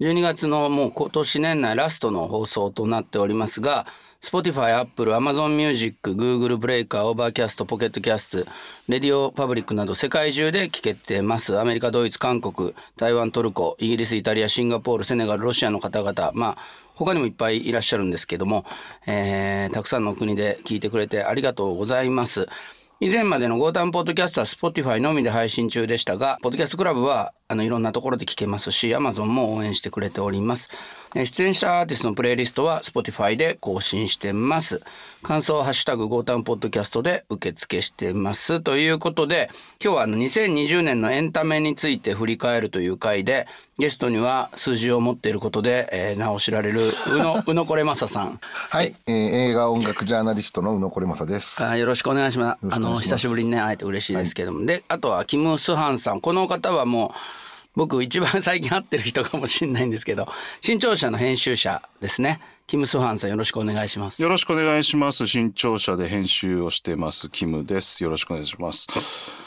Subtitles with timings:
[0.00, 3.86] 12月のもう今年年内ラストの放送となっておりますが
[4.20, 8.46] Spotify、Apple、Amazon Music、Google ブレイカー、Overcast、Pocket Cast、
[8.88, 11.58] Radio Public など世界中で聞けてます。
[11.58, 16.58] アメリカ、ドイツ、韓国、台湾、トルコ、イギリス、イタリア、シンガポール、セネガル、ロシアの方々、まあ
[16.96, 18.64] 他にもいっぱいいらっしゃるんですけども、
[19.06, 22.48] えー、たくさんの国で聞いてくれてありがとうございます。
[22.98, 30.70] 以前までのゴータンポッドキャストは Spotify のみで配信中でしたが、ポッドキャストクラブはあのいろんなところで聞けますし、Amazon も応援してくれております。
[31.24, 34.82] 出演したアーティストのプレイリストは Spotify で更新してます。
[35.22, 38.60] 感想はハッシュタグゴータンポッドキャストで受付してます。
[38.60, 39.48] ということで、
[39.82, 43.46] 今日はあの2020年のエンタメについて振り返るという回で、
[43.78, 48.38] ゲストには数字を持っていることで、えー、名を知られる宇野 宇野これまささん。
[48.70, 49.14] はい、えー、
[49.50, 51.62] 映画音楽ジャーナリストの宇野これまさです。
[51.64, 52.66] あよろしくお願いします。
[52.70, 56.20] あの久しぶりにね会えて嬉しいですけども、はい、であとはキムスハンさん。
[56.20, 57.45] この方はもう
[57.76, 60.26] 僕一番最近会ってる人かもしれないんですけど
[60.62, 62.40] 新潮社の編集者ですね。
[62.66, 64.20] キム・スファンさんよろしくお願いします。
[64.20, 65.28] よろしくお願いします。
[65.28, 68.02] 新潮社で編集をしてますキムです。
[68.02, 68.88] よろしくお願いします。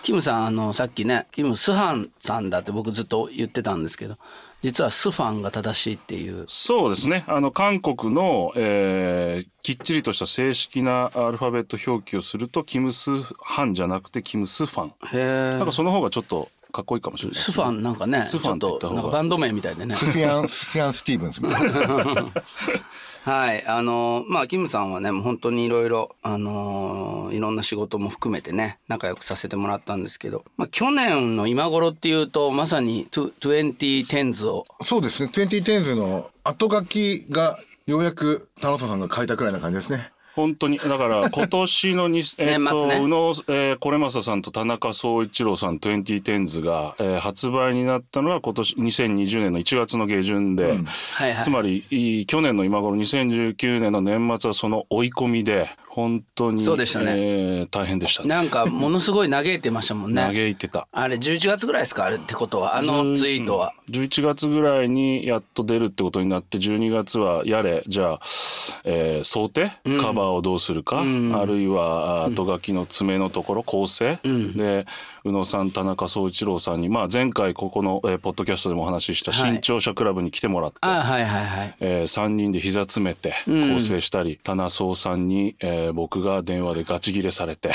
[0.04, 4.18] キムさんあのさっきねキム・スハンさんだって僕ずっと言ってたんですけど
[4.62, 6.46] 実はスファンが正しいっていう。
[6.48, 7.26] そうですね。
[7.28, 14.94] あの韓国の、えー、きっちりとした正式なアルファベット表記をするとキム・スハンじゃなくてキム・スファン。
[15.14, 19.96] へなんかその方がちょっとかっこいいかもしれない、ね、スファンなんかねスファンとなんかバンド名みたいでね。
[19.96, 22.32] スフィアンスフィアンスティーブンスみたいな。
[23.24, 23.66] はい。
[23.66, 34.66] あのまあキムさんはねもう本当にいろいろあのいろんな仕事も含めてね仲良くさせてもらったんですけど、まあ、去年の今頃っていうとまさに 2010s を。
[34.84, 35.32] そうですね。
[35.34, 50.86] 2010s の後書きがようやく田中さんが書いたくらいな感じですね本当にだから 今年のに、えっと、ね、宇野、えー、これまささんと田中総一郎さん 2010s が、えー、発売になったのは今年2020年の1月の下旬で、うん。
[50.86, 60.22] はいはい、つまり去年の今頃2019年の年末はその追い込みで本当にそうでしたね、えー、大変でした、ね、なんかものすごい嘆いてましたもんね。
[60.22, 60.88] 嘆いてた。
[60.92, 62.06] あれ11月ぐらいですか？
[62.06, 62.78] あれってことは？
[62.78, 63.74] あのツイートは。
[63.90, 68.20] 11月ぐらいにやっと出るってことになって12月はやれじゃあ、
[68.84, 74.86] えー、想定、うん、カバーをどうするか、うん、あるいは後書きの爪のところ構成、うん、で
[75.26, 87.72] 宇野さん田中総一郎さんに、まあ、前回ここの、えー、ポッドキャストでもお話しした新潮社クラブに来てもらって、はいえー、3人で膝詰めて構成したり、田中総さんに、えー、僕が電話でガチギレされて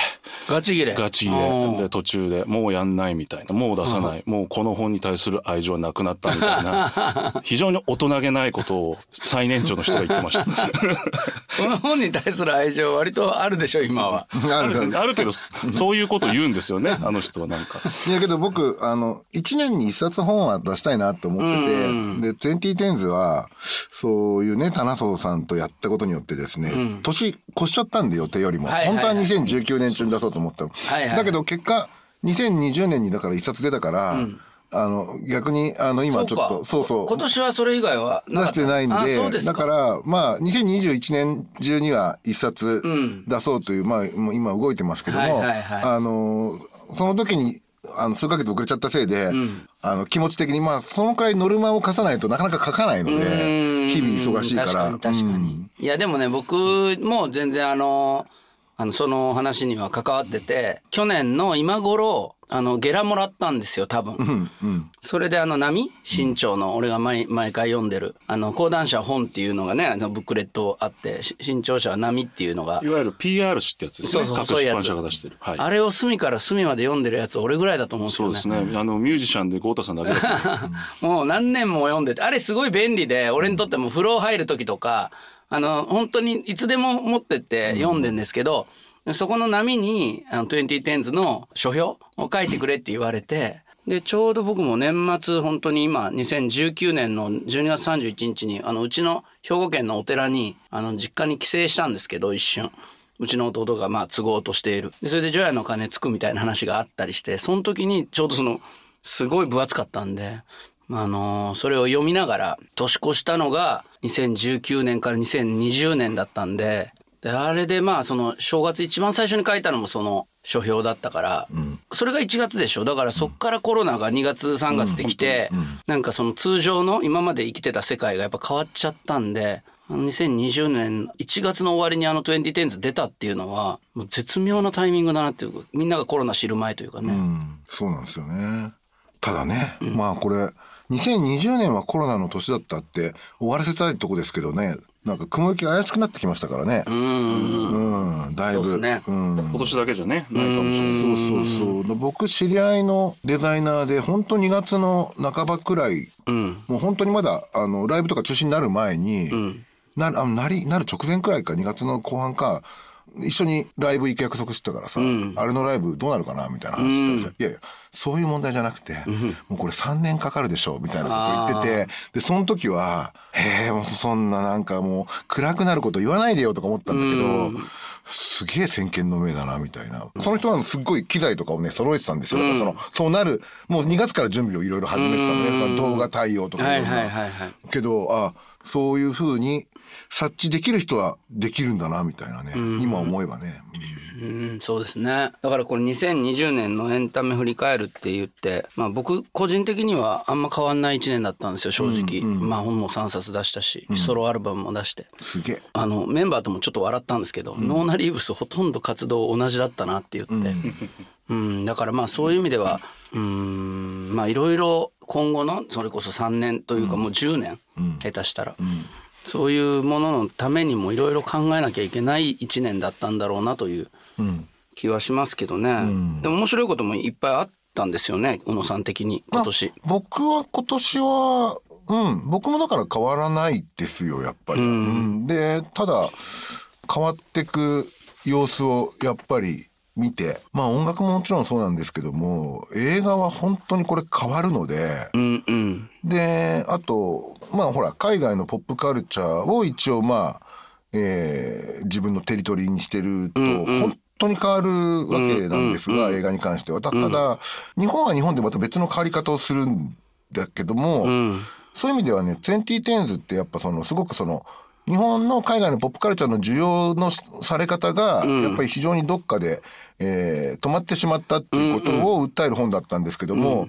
[0.48, 0.94] ガチギレ。
[0.94, 1.76] ガチギレ。
[1.78, 3.54] で途中でもうやんないみたいな。
[3.54, 7.40] もう出さない、もうこの本に対する愛情はなくなったみたいな。
[7.44, 10.44] 非常に大人げないことを最年長の人が言ってました。
[11.56, 14.26] この本に対する愛情割とあるでしょ今は。
[14.32, 14.98] ある。
[14.98, 15.14] ある。
[15.14, 17.80] けどそういうこと言うんですよねあの人はなんか。
[18.08, 23.48] いやけど僕あの1年に1冊本は出したいなと思ってて、で「2010s」は
[23.90, 28.96] そういうね棚荘さんとやったことによってですね、うん、年越しちゃったんで予定よりも、はいはい。
[28.96, 31.88] はい、本当は2019年中に出そうと思ったの、はいはい、だけど結果
[32.24, 34.40] 2020年にだから1冊出たから、うん
[34.74, 37.06] あの逆にあの今ちょっとそうそう。
[37.06, 38.90] 今年はそれ以外は出してないん
[39.30, 42.82] でだからまあ2021年中には一冊
[43.26, 46.58] 出そうという、うん、まあ今動いてますけども、あの
[46.92, 47.60] その時に
[47.96, 54.66] あの数ヶ月遅れちゃったせいで、うん、あの気持ち的にまあそのくらいノルマを課さないとなかなか書かないので日々忙しいから。
[54.66, 56.54] 確かに確かに、うん、いやでもね僕
[57.00, 58.26] も全然あの
[58.76, 65.90] あのその話には関わってて去年の今頃あのゲラもらったんですよ多分、うんうん、それであの波？
[66.02, 68.16] 新潮の俺が毎毎回読んでる。
[68.26, 72.80] あの講談社本っていうのがねあのブックレットあって新潮社は波っていうのが。
[72.82, 74.24] いわゆる PR 誌ってやつですね。
[74.24, 74.88] そうそうそういうやつ、
[75.40, 78.36] はい、あれを隅から隅まで読んでるやつ俺ぐらいだと思うんですよね。
[78.36, 78.78] そうですね。
[78.78, 80.68] あのミュージシャンで豪太さんだけだと
[81.06, 85.10] もう何年も読んでてあれすごい便利で俺にとっても風呂入る時とか
[85.48, 102.70] あの本当にいつでも持ってって読んでんですけど、うんそこの波にあの 2010s の書評を書いてくれって言われてでちょうど僕も年末本当に今2019年の12月31日にあのうちの兵庫県のお寺にあの実家に帰省したんですけど一瞬。
[103.20, 108.60] うちの弟がまあ都合としているでそれで除夜の鐘つくみたいな話があったりしてその時にちょうどその
[109.04, 110.40] すごい分厚かったんで
[110.90, 116.92] あのー、それを読みながら年越したのが2019年から2020年だったんで
[117.22, 122.84] であれでまあその正月一番最初に書いたのもその書評だったから、うん、それが1月でしょ。
[122.84, 137.14] だからそっからコロナが2月3月できて、うんうん、なんかその通常の今まで生きてた世界がやっぱ変わっちゃったんで2020年1月の終わりにあの 2010s 出たっていうのはもう絶妙なタイミングだなっていうみんながコロナ知る前というかね、
[137.70, 138.72] そうなんですよね。
[139.22, 140.50] ただね、まあこれ
[140.90, 144.76] 2020年はコロナの年だったって終わらせたいとこですけどね。
[145.04, 146.82] なんか雲行きが怪しくなってきましたからね。
[146.86, 148.34] うん。
[148.34, 149.38] だいぶ、ね、うん。
[149.38, 150.26] 今年だけじゃね？
[150.30, 151.02] ないかもしれない。
[151.02, 151.94] そうそうそう。
[151.94, 159.66] 僕知り合いのデザイナーで本当2月の半ばくらい、うん、もう本当にまだあのライブとか中止になる前に、うん。
[159.96, 162.62] なあなりなる直前くらいか2月の後半か
[163.18, 167.58] 一緒にライブ行く約束してたからさ、うん、あれのライブどうなるかなみたいな話して、うん、いやいや
[167.90, 177.50] そういう問題じゃなくて、うん、もうこれ3年かかるでしょみたいなこと言っててでその時は「へえもうそんななんかもう暗くなること言わないでよ」とか思ったんだけど。
[178.06, 180.08] すげえ先見の明だなみたいな。
[180.20, 185.76] その人はすっごい機材とかをね揃えてたんですよ、うん、そのそうなるもう2月から準備をいろいろ始めてたのね。
[185.76, 188.34] 動画対応とかいろいはいはいはい、けどあ
[188.64, 189.66] そういうふうに
[190.10, 193.62] 察知できる人はできるんだなみたいなね、うん、今思えばね、
[194.20, 195.32] うん、うん、そうですね。
[195.42, 205.06] だからこれ2020年のエンタメ振り返るって言って、まあ、僕個人的にはあんま変わんない1年だったんですよ正直、うんうん、まあ本も3冊出したし、ソロアルバムも出して。
[205.20, 205.62] すげえ。
[205.72, 210.54] あのメンバーともちょっと笑ったんですけど、ノーナリーブスほとんど活動同じだったなって言って、
[211.28, 212.80] うんだからまあそういう意味では
[213.14, 217.58] うんまあいろいろ今後のそれこそ3年というかもう10年、
[218.00, 218.56] 下手したら、
[219.24, 223.88] そういうもののためにもいろいろ考えなきゃいけない1年だったんだろうなという
[224.74, 229.72] 気はしますけどね、うん、でも面白いこともいっぱいあったんですよね宇野さん的に今年。
[229.84, 232.22] 僕は今年はうん。
[232.30, 234.60] 僕もだから変わらないですよやっぱり。
[234.60, 236.08] うん、でただ
[236.92, 237.88] 変わってく
[238.24, 240.40] 様子をやっぱり見て。
[240.52, 250.46] まあ音楽ももちろんそうなんですけども映画は本当にこれ変わるので、うんうん、であとまあほら海外のポップカルチャーを一応まあ、
[250.92, 256.80] えー、自分のテリトリーにしてると、うんうん、本当に変わるわけなんですが、うんうん、映画に関しては。
[256.80, 257.38] ただ、うん、
[257.80, 259.96] 日本は日本でまた別の変わり方をするん
[260.32, 261.40] だけども、うん、
[261.72, 264.46] そういう意味ではね、2010s ってやっぱそのすごくその
[264.86, 269.62] 日本の海外のポップカルチャーの需要のされ方が、やっぱり非常にどっかで、
[269.98, 273.68] えー、止まってしまったっていうことを訴える本だったんですけども、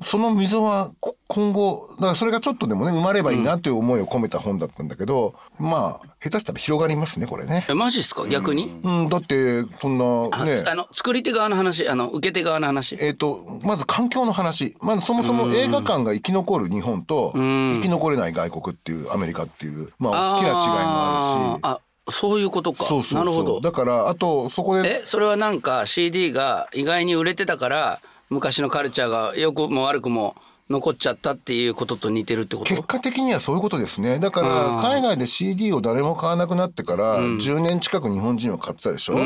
[0.00, 0.92] その溝は
[1.26, 7.66] 今後、だからそれがちょっとでもね、生まればいいなという思いを込めた本だったんだけど、うん、まあ、下手したら広がりますね、これね。
[7.68, 8.26] え、マジっすか？
[8.28, 10.62] 逆に、うん、うん、だって、そんな、ね。
[10.66, 12.96] あの、作り手側の話、あの、受け手側の話？
[13.00, 14.76] えっ、ー、と、まず環境の話。
[14.80, 21.60] まずそもそも映画館が生き残る日本と、生き残れない外国っていう、アメリカっていう、まあ、大きな違いもあるし。
[21.62, 21.80] あ
[22.10, 22.84] そういうことか。
[22.84, 23.60] そうそうなるほど。
[23.60, 25.00] だから、あと、そこで。
[25.00, 30.36] え、それはなんか CD が意外に売れてたから、昔のカルチャーが良くも悪くも
[30.70, 32.68] 残っちゃったっていうことと似てるってこと？
[32.68, 34.18] 結果的にはそういうことですね。
[34.18, 34.48] だから
[34.82, 39.20] 海外で CD を誰も買わなくなってから10年近く日本人は買ってたでしょ、うん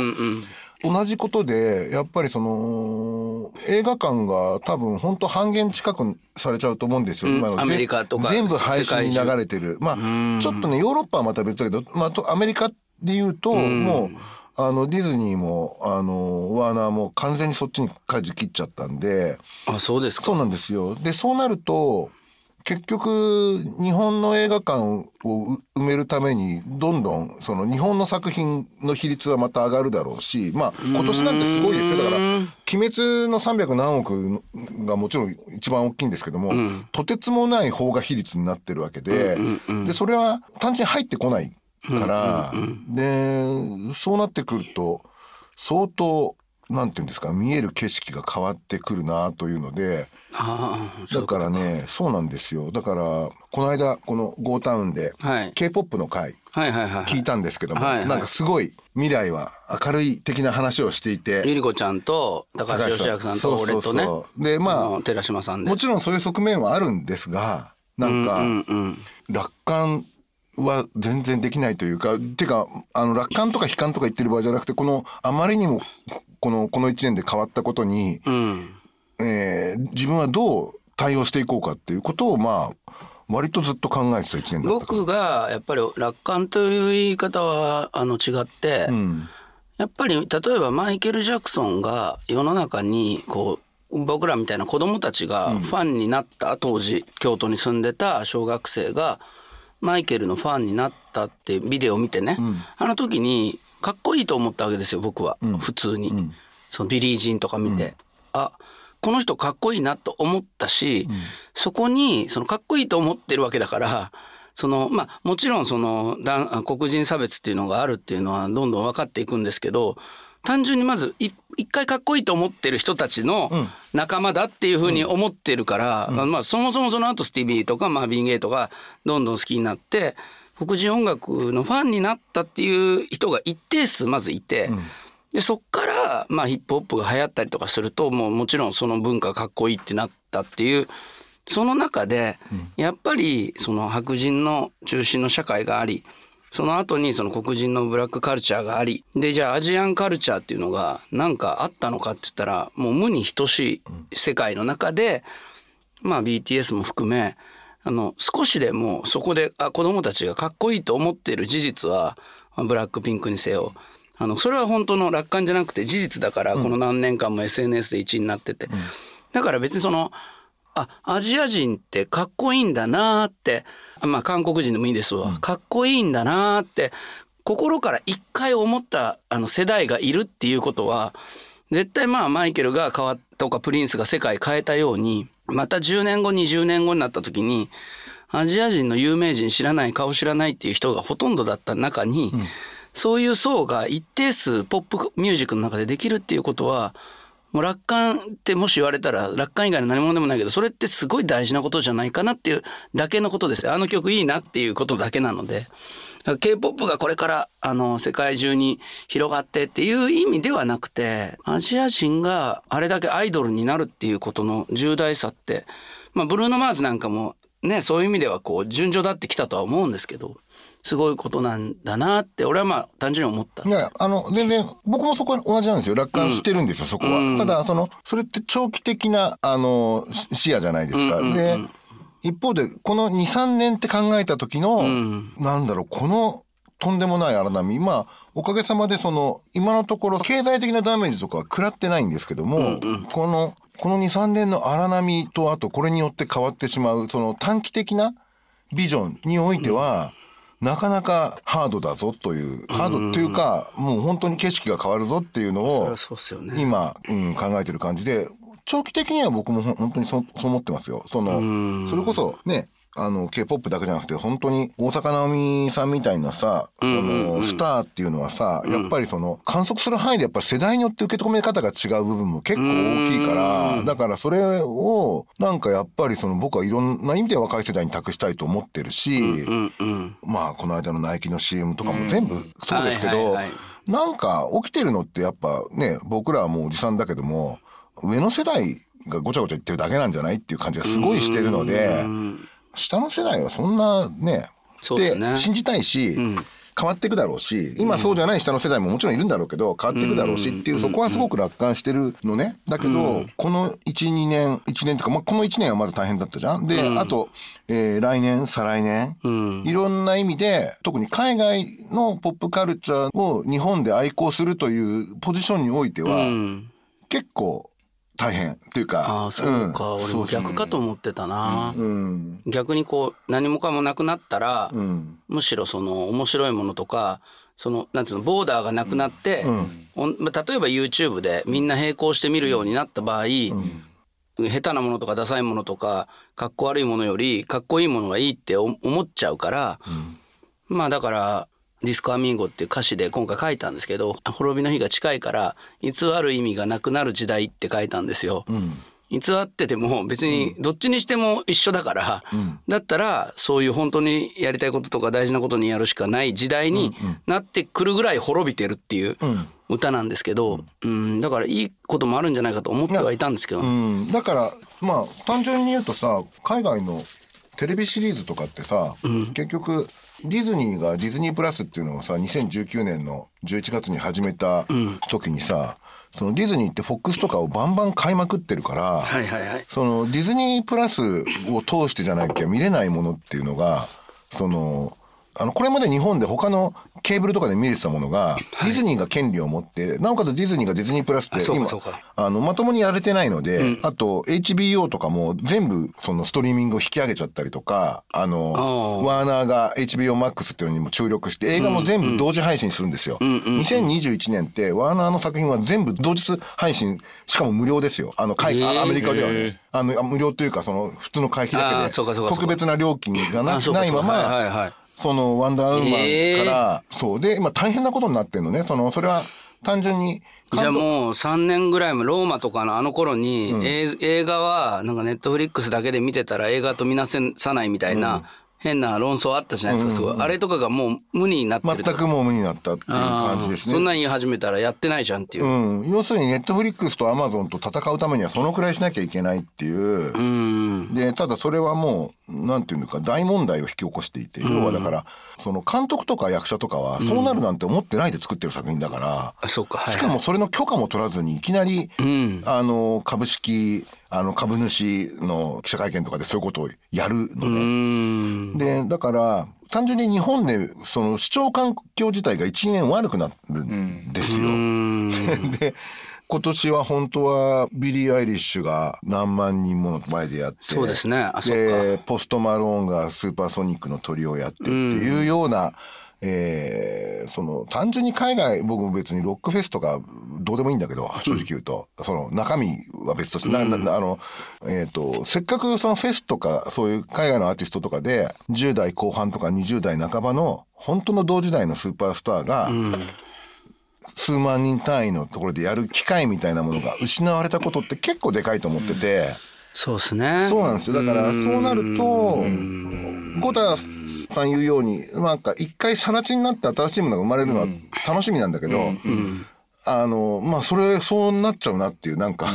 [0.84, 0.94] うん。
[0.94, 9.78] 同じことでやっぱりその映画館が多分本当半減近くされちゃうと思うんですよ、うん、今のアメリカとか全部配信に流れてる。
[9.80, 12.74] まあちょっとねヨーロッパはまた別だけど、まあ、アメリカで
[13.14, 14.16] 言うともう
[14.56, 20.26] あのディズニーもあのワーナーも完全にそっちに舵切っちゃったんであそうですか。
[20.26, 20.94] そうなんですよ。
[20.94, 22.10] でそうなると
[22.64, 25.08] 結局日本の映画館を
[25.74, 31.96] 埋めるためにどんどんその日本の作品の比率はまた上がるだろうしまあ今年なんてすごいですよ。
[31.98, 32.16] だから
[32.72, 34.42] 「鬼滅」の300何億
[34.84, 39.36] がもちろん一番大きいんですけども、うん、とてつもない邦画比率になってるわけで,、
[39.86, 42.52] でそれは単純に入ってこないから、
[42.88, 45.02] でそうなってくると
[45.56, 46.36] 相当
[46.70, 50.08] なんていうんですか見える景色が変わってくるなというので
[51.12, 52.70] だからねそうなんですよ。
[52.70, 55.12] だからこの間この「ゴータウン」で
[55.54, 59.52] k p o p の回聞いたんですけども、なんかすごい未来は
[59.84, 64.06] 明るい的な話をしていてゆり子ちゃんと高橋義明さんと俺とね
[64.38, 65.70] でまあ寺島さんで。
[65.70, 68.42] もちろんそういう側面はあるんですがなんか、
[69.28, 70.06] 楽観
[70.56, 75.80] は全然できないというかてかあの楽観とか悲観とか言ってる場合じゃなくてこのあまりにも
[76.40, 78.70] このこの1年で変わったことに、うん、
[79.20, 82.92] えー、自分はどう対応していこうかっていうことをまあ
[83.28, 89.28] 割とずっと考えてた1年だった僕がやっぱり楽観という言い方はあの違って、うん、
[89.78, 93.58] やっぱり例えばマイケル・ジャクソンが世の中にこ
[93.90, 99.20] う僕らみたいな子供たちがファンになった、当時京都に住んでた小学生が
[99.82, 106.34] マイケルのファンになったってビデオを見てね、うん、あの時にかっこいいと思ったわけですよ僕は、うん、普通に、うん、
[106.70, 107.92] そのビリー・ジーンとか見て、うん、
[108.32, 108.52] あ
[109.00, 111.08] この人かっこいいなと思ったし、
[111.54, 114.12] そこにそのかっこいいと思ってるわけだから
[114.54, 116.16] そのまあもちろんその
[116.64, 119.96] 黒人差別っていうのがあるっていうのはどんどん分かっていくんですけど
[120.44, 121.34] 単純にまず一
[121.70, 123.50] 回かっこいいと思ってる人たちの
[123.92, 128.70] 仲間だっていうふうに思ってるから、うん、まあそもそもその後スティービーとかマービン・ゲイとか
[129.04, 130.16] どんどん好きになって
[130.56, 134.82] 黒人音楽のファンになったっていう人が一定数まずいて、うん、
[135.32, 140.88] でそっからまあヒップホップが流行ったりとかするともうもちろんその文化かっこいいってなったっていう
[141.46, 142.38] その中で
[142.76, 146.04] やっぱりその白人の中心の社会があり
[146.52, 153.82] その後にその黒人のブラックカルチャーがありでじゃあアジアンカルチャーっていうのが何かあったのかって言ったらもう無に等し
[154.12, 155.24] い世界の中で
[156.02, 157.36] まあ BTS も含め
[157.84, 162.18] あの少しでもそこであ子供たちがかっこいいと思っている事実は
[162.56, 163.72] ブラックピンクにせよ。
[164.18, 168.68] あのそれは本当の楽観じゃなくて事実だからこの何年間も SNS で1位になってて、
[169.32, 170.12] だから別にその
[170.74, 173.64] あアジア人ってかっこいいんだなって。
[174.02, 176.92] まあ韓国人でもいいですわ、かっこいいんだなって。
[177.44, 181.12] 心から一回思ったあの世代がいるっていうことは
[181.70, 187.68] 絶対まあマイケルが変わとかプリンスが世界変えたようにまた10年後20年後になった時に
[188.30, 192.44] アジア人の有名人知らない顔知らないっていう人がほとんどだった中に、うん、
[192.94, 196.94] そういう層が一定数ポップミュージックの中でできるっていうことは
[197.52, 202.62] もう楽観ってもし言われたら楽観以外の何者でもないけどそれってすごい大事なことじゃないかなっていう
[202.94, 205.66] だけのことですあの曲いいなっていうことだけなので。
[206.38, 208.78] K-POP がこれからあの世界中に
[209.08, 215.66] 広がってっていう意味ではなくてアジア人があれだけアイドルになるっていうことの重大さって
[216.14, 220.36] まあブルーノ・マーズなんかもねそういう意味ではこう順序だってきたとは思うんですけど
[220.82, 223.68] すごいことなんだなって俺はまあ単純に思った。
[223.68, 225.94] いやあの全然僕もそこは同じなんですよ。
[225.94, 227.18] 楽観してるんですよ、うん、そこは。
[227.18, 231.18] うん、ただそのそれって長期的なあの視野じゃないですか。
[231.18, 231.58] うんうんうん、で
[232.22, 236.44] 一方でこの23年って考えた時の、うん、なんだろうこの
[236.80, 237.78] とんでもない荒波。
[237.78, 248.14] まあおかげさまでその今のところ経済的なダメージとかは食らってないんですけども、うんうん、このこの23年の荒波とあとこれによって変わってしまうその短期的な
[248.74, 250.12] ビジョンにおいては、
[250.62, 255.94] なかなかハードだぞという、ハードっていうか、もう本当に景色が変わるぞっていうのを、
[256.56, 258.28] 今、うん、考えてる感じで、
[258.64, 261.02] 長期的には僕も本当にそそう思ってますよ。
[261.08, 279.22] その、それこそね、あの K-POP だけじゃなくて本当に大坂なおみさんみたいなさ、そのスターっていうのはさ、やっぱりその観測する範囲でやっぱり世代によって受け止め方が違う部分も結構大きいから、だからそれをなんかやっぱりその僕はいろんな意味で若い世代に託したいと思ってるし、
[280.22, 283.38] まあこの間のナイキの CM とかも全部そうですけど、
[283.86, 287.58] なんか起きてるのってやっぱね僕らはもうおじさんだけども
[288.02, 288.76] 上の世代
[289.08, 292.04] がごちゃごちゃ言ってるだけなんじゃないっていう感じがすごいしてるので。
[292.74, 294.48] 下の世代はそんなね
[294.96, 296.46] で、ね、信じたいし、うん、
[296.78, 302.56] 変わっていくだろうし今そうじゃない下の世代ももちろんいるんだろうけど変わっていくだろうしっていうそこはすごく楽観してるのね。
[302.66, 306.66] だけど、この12年1年とか、まあ、この1年はまず大変だったじゃん。
[306.66, 307.28] で、あと、
[307.68, 309.16] えー、来年再来年、
[309.64, 316.26] いろんな意味で特に海外のポップカルチャーを日本で愛好するというポジションにおいては、
[317.08, 317.70] 結構
[318.22, 327.20] 大変っていうかああそうか、うん、俺も逆かと思ってたな、うん、逆にこう何もかもなくなったら、うん、むしろその面白いものとか
[327.56, 329.42] そのなんつうのボーダーがなくなって、
[329.96, 333.26] うん、例えば YouTube でみんな並行して見るようになった場合、
[334.38, 339.78] 下手なものとかダサいものとかかっこ悪いものよりかっこいいものがいいって思っちゃうから、
[340.68, 341.48] まあだから
[341.82, 348.44] ディスコアミーゴっていう歌詞で今回書いたんですけど滅びの日が近いから偽る意味がなくなる時代って書いたんですよ。
[348.48, 348.72] うん。
[349.12, 356.94] 偽ってても別にどっちにしても一緒だから、うん、だったらそういう本当にやりたいこととか大事なことにやるしかない時代に
[357.26, 359.18] なってくるぐらい滅びてるっていう
[359.68, 367.02] 歌なんですけど、うん、だからいいこともあるんじゃないかと思ってはいたんですけど、うん、だからまあ単純に言うとさ海外の
[367.58, 368.96] テレビシリーズとかってさ、
[369.34, 369.86] 結局
[370.24, 374.66] ディズニーがディズニープラスっていうのをさ2019年の11月に始めた
[375.08, 375.78] 時にさ、
[376.12, 381.02] うん、そのディズニーってフォックスとかをバンバン買いまくってるから、はいはいはい、そのディズニープラス
[381.48, 383.86] を通してじゃなきゃ見れないものっていうのが
[384.30, 384.96] その
[385.34, 391.66] あのこれまで日本で他のケーブルとかで見れてたものが、ディズニーが権利を持って、なおかつディズニーがディズニープラスって今、
[392.16, 398.52] あの、まともにやれてないので、うん、あと HBO とかも全部そのストリーミングを引き上げちゃったりとか、あの、
[399.04, 399.32] ワー。
[399.32, 403.18] ナーが HBO Max っていうのにも注力して、映画も全部同時配信するんですよ。
[403.20, 408.12] 2021年ってワーナーの作品は全部同日配信、しかも無料ですよ。
[408.16, 408.46] あの、ア
[408.86, 409.60] メリカではね。
[409.72, 417.20] あの、無料というか、その、普通の会費だけで、特別な料金がないまま、はいはいそのワンダーウーマンから、そう。
[417.20, 418.62] で今大変なことになってるのね。
[418.62, 419.22] そのそれは
[419.64, 427.20] 単純にじゃあもう3年ぐらいもローマとかのあの頃に、映映画はなんかネットフリックスだけで見てたら映画と見なさ
[427.54, 428.22] ないみたいな
[428.62, 430.16] 変な論争あったじゃないですか、すごい。
[430.20, 433.74] あれとかがもう無になってると全くもう無になったっていう感じですね。
[433.74, 435.44] そんなん言い始めたらやってないじゃんっていう。
[435.44, 440.12] うん、要するにネットフリックスとアマゾンと戦うためにはそのくらいしなきゃいけないっていう。
[440.12, 440.94] うん。
[440.94, 445.06] でただそれはもうなんていうのか大問題を引き起こしていて、要はだから
[445.40, 449.34] その監督とか役者とかはそうなるなんて思ってないで作ってる作品だから。
[449.40, 449.78] あ、そうか。
[449.78, 457.64] はい、しかもそれの許可も取らずにいきなり、んあの株式あの株主の記者会見とかでそういうことをやるのうね。
[458.54, 458.58] ん。
[458.58, 464.48] でだから単純に日本でその視聴環境自体が1年悪くなるんですよ。
[464.48, 465.10] うん。
[465.58, 465.74] で
[466.28, 471.30] 今年は本当はビリー・アイリッシュが何万人もの前でやってそうですね。
[471.46, 472.02] でか。
[472.04, 475.72] ポストマローンがスーパーソニックのトリをやってっていうような、
[476.22, 480.00] えーその単純に海外僕も別にロックフェスとか
[480.40, 482.66] どうでもいいんだけど正直言うと、その中身
[483.06, 484.18] は別として、ななあの
[484.66, 492.70] えー、とせっかくそのフェスとかそういう海外のアーティストとかで10代後半とか20代半ばの本当の同時代のスーパースターが、
[494.16, 499.28] 数万人単位のところでやる機会みたいなものが失われたことって結構でかいと思ってて。
[499.74, 500.48] そうですね。
[500.50, 501.02] そうなんですよ。
[501.02, 502.44] だから、そうなると、
[504.32, 507.66] さん言うように、なんか一回更地になって新しいものが生まれるのは
[508.06, 508.92] 楽しみなんだけど、
[509.84, 512.48] あの、まあ、それ、そうなっちゃうなっていう、なんか、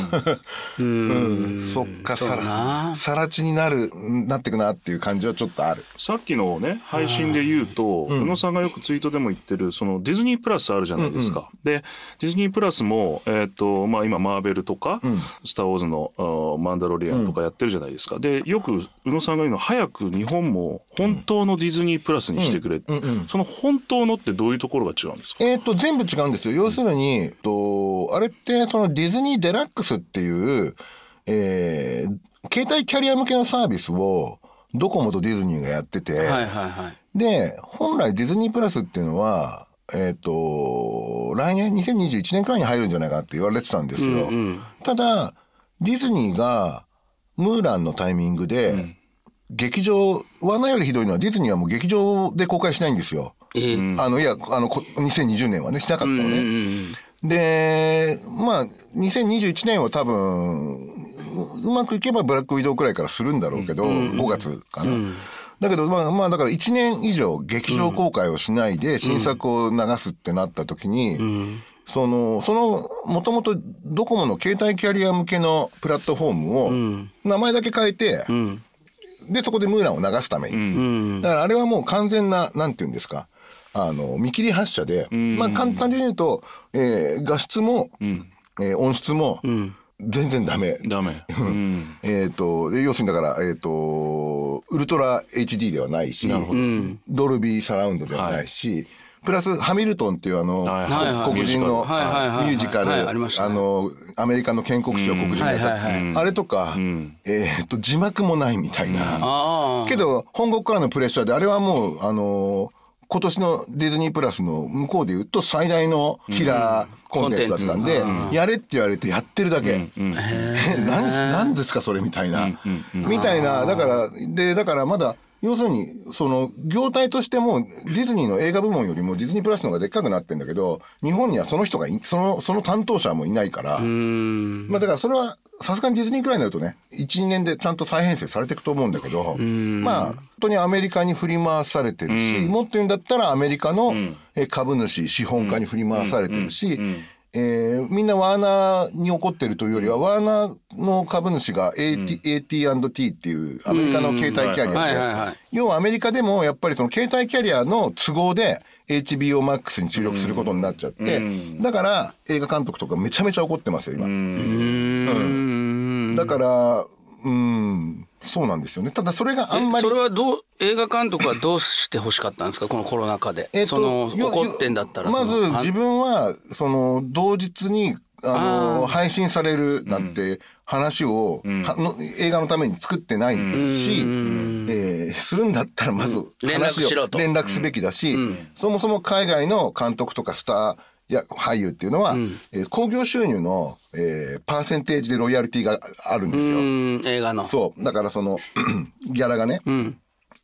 [0.79, 2.35] うん、 そっか、さな。
[2.89, 3.91] ら、さら地になる、
[4.27, 5.83] なってくなっていう感じはちょっとある。
[5.97, 11.49] さっきのね配信で言うと、宇野さんがよくツイートでも言ってるそのディズニープラスあるじゃないですか。
[11.63, 11.83] で
[12.19, 15.01] ディズニープラスも、えっとまあ、今マーベルとか
[15.43, 18.19] 「スター・ウォーズの」あーマンダロリアン」とかやってるじゃないですか。
[18.19, 22.81] でよく宇野さんが言うのは早く日本も本当のディズニープラスにしてくれ、
[23.27, 25.43] その本当のってどういうところが違うんですか？
[25.43, 26.55] えっ、と、全部違うんですよ。
[26.55, 30.75] 要するに、と、あれって、そのディズニーデラックスっていう、
[31.25, 32.17] えー
[32.51, 34.39] 携帯キャリア向けのサービスを、
[34.73, 37.17] ドコモとディズニーがやってて、はいはいはい。
[37.17, 44.29] で、本来ディズニープラスっていうのは、えっ、と、来年2021年くらいに入るんじゃないかって言われてたんですよ。
[44.83, 45.33] ただ、
[45.81, 46.85] ディズニーが、
[47.37, 48.97] ムーランのタイミングで、
[49.49, 53.33] 劇場、罠よりひどいのはディズニーはもう劇場で公開しないんですよ。
[53.55, 56.43] えーあの、いや、あの、こ2020年はね、しなかったのね。
[57.23, 65.13] で、まあ、2021年は多分、ううまくいけばブラックウィドウくらいからするんだろうけど、5月かな。
[65.59, 71.17] だけど、まあ、まあ、だから1年以上劇場公開をしないで新作を流すってなった時に、
[71.87, 78.25] その、その、もともとドコモの携帯キャリア向けのプラットフォームを、名前だけ変えて、
[79.29, 81.21] で、そこでムーランを流すために。
[81.21, 83.27] だからあれはもう完全な、なんていうんですか。
[83.85, 89.39] あの、見切り発車で、まあ簡単に言うと、えー画質も、えー音質も、
[89.99, 90.77] 全然ダメ。
[90.87, 91.23] ダメ。
[91.39, 91.97] うん。
[92.03, 96.29] えっ、と、で要するにだから、えっ、と、ウルトラ HD ではないし、
[97.07, 98.87] ドルビーサラウンドではないし、
[99.25, 101.13] プラスハミルトンっていうあの、はいはい。
[101.13, 102.53] はい黒人のミはいはいはいはい。
[102.53, 106.77] ュージカル、はいあの、アメリカの建国史を黒人がやあれとか、
[107.25, 109.17] えっ、と、字幕もないみたいな。
[109.19, 109.85] ああ。
[109.89, 112.76] けど本国からのプレッシャーであれはもうあのー
[113.09, 118.03] 今年のディズニープラスの向こうで言うと最大のキラーコンテンツだったんで、
[118.35, 119.89] やれって言われてやってるだけ。
[119.95, 122.59] 何何ですかそれみたいな。
[122.93, 123.65] みたいな。
[123.65, 133.77] だからでだからまだ要するにその業態としてもディズニーの映画部門よりもディズニープラスの方がでっかくなってんだけど日本にはその人がいそのその担当者もいないから。
[133.77, 134.67] うん。
[134.69, 143.93] まあだからそれはさすがにディズニーくらいになるとね12年でちゃんと再編成されていくと思うんだけどまあ本当にアメリカに振り回されてるしもっと言うんだったらアメリカの
[144.35, 146.79] えー株主資本家に振り回されてるし。
[147.33, 161.21] えーみんなワーナーに怒ってるというよりはワーナーの株主が AT,、AT&T っていうアメリカの携帯キャリアではい要はアメリカでもやっぱりその携帯キャリアの都合で HBO Max に注力することになっちゃって
[161.59, 164.05] だから映画監督とかめちゃめちゃ怒ってますよ今。
[164.05, 166.15] うん。
[166.15, 166.85] だから、
[167.25, 168.91] うん、そうなんですよね。
[168.91, 169.93] ただそれがあんまりそ。
[169.93, 172.67] れはどう映画監督はどうして欲しかったんですか？
[172.67, 183.41] このコロナ禍で、えっとそのよ怒ってんだったらまず自分は、その、同日に、あの、配信されるなんて話を、はの映画のために作ってないし、
[184.01, 187.17] えーするんだったらまず連絡話をしろと。
[187.19, 188.17] 連絡すべきだし、
[188.55, 190.77] そもそも海外の監督とかスター、
[191.09, 192.15] や俳優っていうのは、
[192.51, 196.57] えー興行収入の、えーパーセンテージでロイヤリティがあるんですよ。
[196.57, 197.83] うん映画のそう。
[197.83, 198.37] だからその、
[199.11, 199.61] ギャラがね。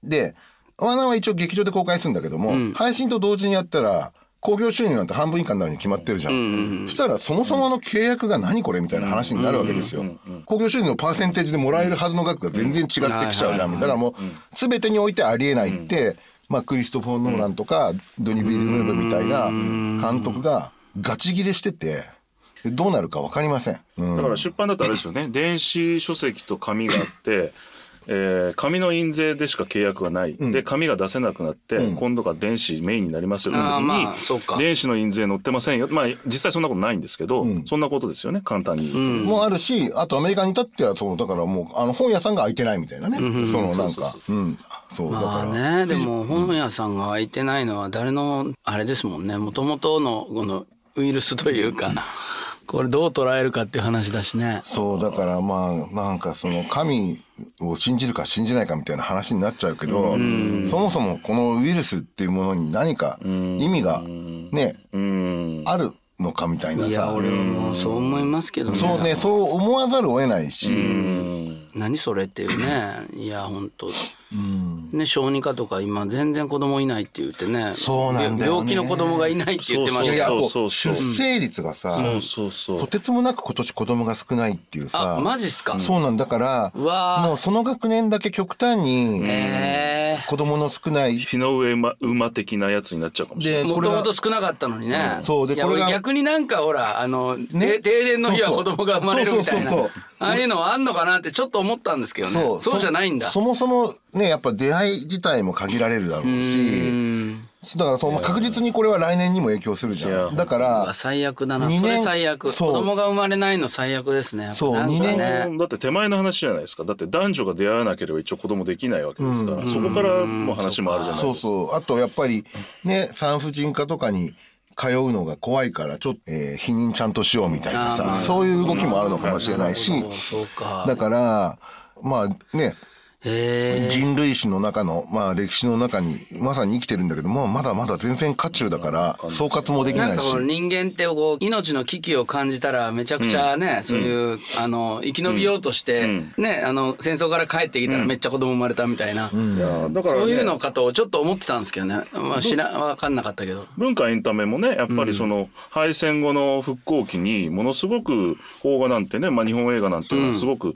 [0.03, 0.35] で、
[0.77, 6.85] ワーナーは一応劇場で公開するんだけども、配信と同時にやったら、興行収入なんて半分以下になるに決まってるじゃん。
[6.89, 10.03] したらそもそもの契約が何これみたいな話になるわけですよ。
[10.45, 13.79] 興行収入のパーセンテージでもらえるはずの額が全然違ってきちゃうじゃん。
[13.79, 14.13] だからもう
[14.51, 16.17] 全てにおいてありえないって、
[16.53, 19.49] まあクリストフォー・ノーランとかドニ・ビルヌーブみたいな
[19.99, 22.03] 監督がガチ切れしてて、
[22.63, 23.79] でどうなるか分かりません。
[23.97, 24.15] うん。
[24.17, 25.27] だから出版だとあれですよね。
[25.33, 27.51] 電子書籍と紙があって、
[28.05, 34.15] えー紙の印税でしか契約がない、で紙が出せなくなって、今度が電子メインになりますよって時あーに、ま
[34.55, 35.87] あ電子の印税載ってませんよ。
[35.89, 38.41] まあ実際そんなことないんですけど、そんなことですよね。
[38.43, 38.91] 簡単に。
[38.91, 43.17] もあるし、あとアメリカに至っては、そう、だからもう、あの、本屋さんが開いてないみたいなね。
[43.17, 44.57] その、なんか、うん。
[44.57, 45.85] そう、だまあから。
[45.85, 49.37] ねでも本屋さんが開いてないのは誰のあれですもんね。
[49.37, 51.91] もともとのこのウイルスというか
[52.65, 54.61] これどう捉えるかっていう話だしね。
[54.63, 57.21] そう、だからまあ、なんかその、神
[57.59, 60.13] を信じるか信じないかみたいな話になっちゃうけど、
[60.69, 63.27] そもそもこのウイルスっていうものに何か意
[63.67, 65.63] 味がね、うん。
[65.65, 67.13] あるのかみたいないやさ。
[67.13, 68.77] 俺もそう思いますけどね。
[68.77, 70.71] そうね、そう思わざるを得ないし、
[71.75, 72.25] 何それ？
[72.25, 73.07] っていうね。
[73.17, 73.87] いや本当
[74.91, 77.73] ね小児科とか今全然子供いないって言ってね。
[77.73, 78.65] そうなんだよね。
[78.65, 80.31] 病気の子供がいないって言ってまいや、した。
[80.31, 81.05] よあとそうそうそう。
[81.05, 82.79] 出生率がさ、そうそうそう。
[82.79, 85.17] とてつもなく今年子供が少ないっていうさ。
[85.17, 85.79] あマジっすか？
[85.79, 91.17] そうなんだから、もうその学年だけ極端にえ子供の少ない。
[91.19, 93.71] 日の上馬馬的なやつになっちゃうかもしれない。
[93.71, 95.19] もともと少なかったのにね。
[95.21, 95.47] そう。
[95.47, 97.73] でこれが俺逆になんかほらあの、ね。
[97.73, 99.69] て停電の日は子供が生まれるみたいな。
[99.69, 102.33] そうそうそうそうああいうのはあんのかなってちょっと思ったんですけどね。
[102.59, 103.27] そうじゃないんだ。
[103.27, 110.35] そもそもね、やっぱ出会い自体も限られるだろうし、だからその確実にこれは来年にも影響するじゃん。
[110.35, 111.69] だから、最悪だな。
[111.69, 112.47] それ最悪。
[112.47, 114.49] 子そう供が生まれないの最悪ですね。
[114.53, 115.57] そうなんか二年ね。
[115.57, 121.41] だって手前の話じゃないですかだって男女が出会わなければ一応子供できないわけですから、そこからも話もあるじゃないですか。
[121.41, 121.75] そうそう。
[121.75, 122.45] あとやっぱり
[122.83, 124.33] ね、産婦人科とかに
[124.75, 130.85] 通うのが怖いから、ちょっと、えー避妊ちゃんとしようみたいなさ、そういう動きもあるのかもしれないし、そうか。
[130.87, 131.59] だから、
[132.01, 132.75] まあね。
[133.23, 140.15] 人類史の中の、まあ歴史の中にまさに生きてるんだけども、まだまだ全然渦中だから、総括もできないし。
[140.15, 140.35] なんかこ。
[140.35, 146.07] の人間ってこう命の危機を感じたらめちゃくちゃね、そういう、あの生き延びようとして、
[146.37, 153.67] ねあの戦争から帰ってきたらめっちゃ子供生まれたみたいな、いやだから、ね、そういうのかとちょっと思ってたんですけどね、まあ、知ら分かんなかったけど。
[153.77, 160.73] 文化エンタメもねやっぱりその敗戦後の復興期にものすごく邦画なんてね、まあ、日本映画なんてすごく、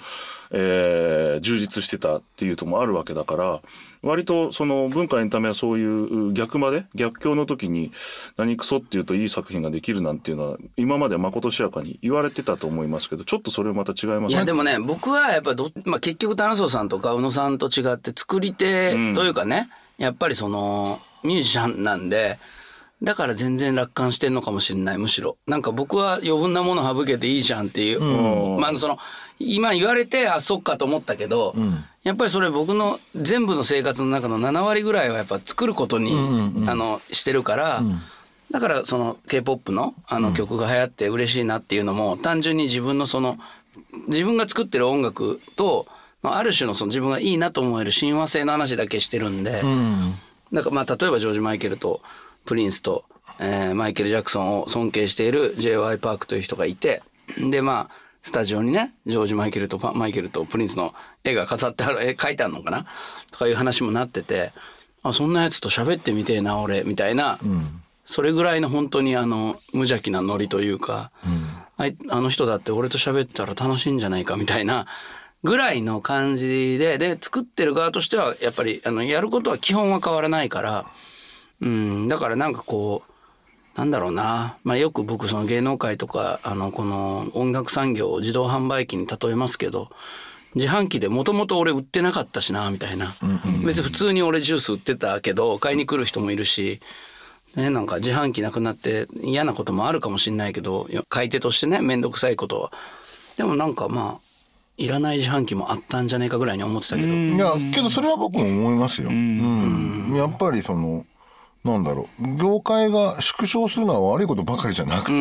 [0.52, 3.62] えー充実してたっていうともあるわけだから
[4.02, 7.92] 割とその文化エンタメはそういう逆まで逆境の時に
[8.38, 14.34] 何クソっていうといい作品ができるなんていうのは今までまことしやかに言われてたと思いますけどちょっとそれはまた違いますね。
[14.34, 22.40] いやでもね僕はやっぱど、まあ、結局田中さんとか宇野さんと違って作り手というかね、やっぱりそのミュージシャンなんで
[23.02, 25.38] だから全然楽観してんのかもしれないむしろ。
[25.46, 28.02] なんか僕は余分なもの省けていいじゃんっていう、
[28.60, 28.98] まあその
[29.40, 31.54] 今言われてあそっかと思ったけど、
[32.04, 36.12] やっぱりそれ僕の全部の生活の中の7割ぐらいはやっぱ作ることに、
[36.68, 37.84] あのしてるから。
[38.50, 43.38] だからその K-POP のあの曲が流行って嬉しいなっていうのも単純に自分のその
[44.08, 45.86] 自分が作ってる音楽と
[46.24, 49.62] まあある種のその自分がいいなと思える親和性の話だけしてるんで、
[50.50, 52.00] なんかまあ例えばジョージ・マイケルと
[52.48, 53.06] プリンスと、
[53.40, 56.00] えーマイケル・ジャクソンを尊敬している J.Y.
[56.00, 57.04] パークという人がいて
[57.38, 62.86] でまあスタジオにねジョージ・マイケルとパマイケルとプリンスの絵が飾ってある絵描いてあるのかな？
[63.32, 64.52] とかいう話もなってて
[65.04, 67.40] あそんなやつと喋ってみてえな俺みたいな、
[68.04, 71.12] それぐらいの本当にあの無邪気なノリというか、
[71.78, 74.88] あいあの人だって俺と喋ったら楽しいんじゃないかみたいな
[75.44, 80.86] ぐらいの感じでで作ってる側としてはやっぱりあのやることは基本は変わらないから、
[81.62, 89.90] うん、だからなんかこうなんだろうな、まあ、よく僕その芸能界とかあのこの音楽産業を自動販売機に例えますけど
[90.56, 93.14] 自販機でもともと俺売ってなかったしなみたいな、
[93.64, 96.82] 別に普通に俺ジュース売ってたけど買いに来る人もいるし。
[97.56, 102.62] ね、なんか自販機なくなって嫌なこともあるかもしれないけど買い手としてね面倒くさいこと。
[102.62, 102.72] は
[103.36, 104.28] でもなんかまあ
[104.78, 107.08] いらない自販機もあったんじゃねえかぐらいに思ってたけど。
[107.08, 109.10] いや、けどそれは僕も思いますよ。
[109.10, 110.14] うん。
[110.16, 111.04] やっぱりその、
[111.68, 115.14] なんだろう、業界が縮小するのは悪いことばかりじゃなくて、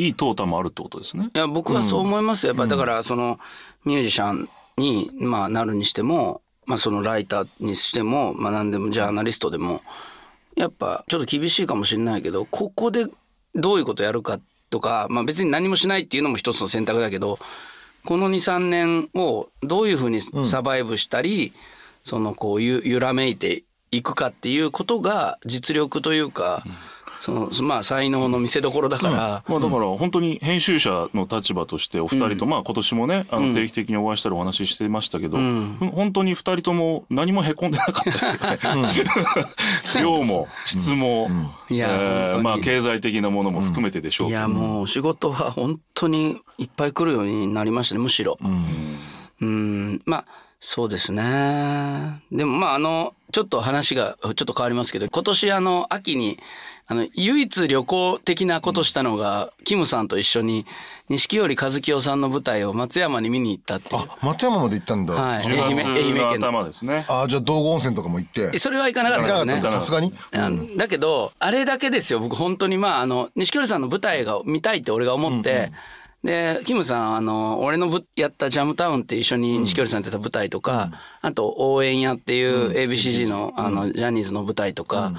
[0.00, 1.30] いい淘汰もあるってことですね。
[1.34, 2.50] いや僕はそう思いますよ。
[2.50, 3.38] やっぱだからその
[3.84, 9.80] ミュージシャンに、まあ、なるにしても、まあ、そのライターにしても、まあ、何でもジャーナリストでも
[10.56, 13.06] やっぱちょっと厳しいかもしれないけどここで
[13.54, 17.38] どういうことやるかとか、まあ、別に何もしないっていうのも一つの選択だけど
[18.04, 21.52] この23年をどういうふうにサバイブしたり、
[22.02, 26.64] そのこうゆ揺らめいていくかっていうことが実力というか、
[27.20, 38.18] そのまあ才能の見せ所だから、まあだから本当に編集者の立場としてお二人と、まあ今年もねあの定期的にお会いしたりお話ししてましたけど、本当に二人とも何もへこんでなかったで
[38.82, 39.12] すよね。
[40.02, 41.30] 量も質も、
[41.70, 48.36] いや、えー、まあ経済的なものも含めてでしょういやもう仕事は本当にいっぱい来るようになりましたねむしろ。
[49.40, 50.26] うん、まあ
[50.64, 52.22] そうですね。
[52.30, 56.38] でもまああのちょっと話がちょっと変わりますけど今年あの秋に
[56.86, 60.66] あの唯一旅行的なことしたのが、キムさんと一緒に
[61.08, 64.02] 錦織一清さんの舞台を松山に見に行ったっていう。
[64.02, 65.14] あ松山まで行ったんだ。
[65.14, 65.46] はい。
[65.46, 67.06] 愛媛愛媛県のですね。
[67.08, 68.56] あじゃあ道後温泉とかも行って。
[68.60, 69.62] それは行かなかったですね。
[69.62, 70.12] さすがに？
[70.76, 75.52] だけどあれだけですよ僕本当にまああの錦織さんの舞台が見たいって俺が思って。
[75.52, 75.72] うんうん
[76.22, 80.90] でキムさんあの俺のぶやった「ジャムタウン」って一緒に錦織さんやってた舞台とか、
[81.22, 85.12] うん、あと「応援屋」っていう ABCG のあのジャニーズの舞台とか、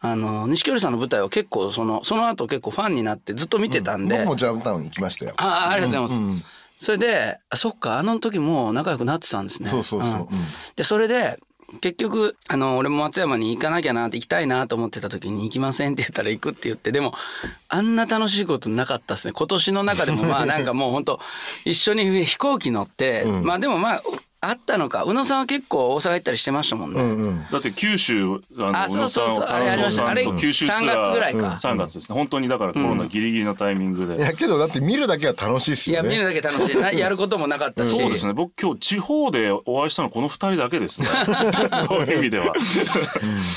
[0.00, 5.34] あの錦織さんの舞台は結構そのその後結構ファンになってずっと見てたんで、僕もジャムタウン行きましたよ。
[5.36, 6.44] あありがとうございます、
[6.78, 9.68] それであそっかあの時も仲良くなってたんですね。
[9.68, 10.28] そうそうそう、
[10.76, 11.38] でそれで
[11.80, 17.12] 結局あの俺も松山に行かなきゃなって行きたいなと思ってた時に行きませんって言ったら行くって言ってでも
[17.68, 19.34] あんな楽しいことなかったですね。
[19.34, 21.20] 今年の中でもまあなんかもう本当
[21.66, 24.02] 一緒に飛行機乗って、うん、まあでもまあ
[24.40, 25.02] あったのか。
[25.04, 29.44] 宇野さんは結構大阪行ったりしてましたもんね、うんうん、だって九州あのあそうそうそう。
[29.44, 30.08] あれありました。
[30.08, 30.78] あれ九州ツアー。
[30.78, 32.14] 3月ぐらいか、うん、3月ですね。
[32.14, 36.08] 本当にだからコロナギリギリのタイミングで、いやけどだって見るだけは楽しいっすよね。
[36.08, 36.76] いや見るだけ楽しい。
[36.76, 37.90] なやることもなかったし。
[37.90, 38.32] そうですね。
[38.32, 41.08] 僕今日地方でお会いしたのこの2人だけですね。
[41.88, 42.54] そういう意味では。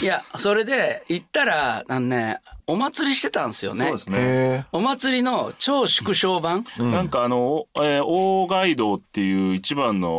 [0.02, 3.86] いやそれで行ったらあのねお祭りしてたんですよね。
[3.86, 4.66] そうですね。
[4.72, 10.10] お祭りの超縮小版、うん、なんかあの、えー、大街道っていう一番の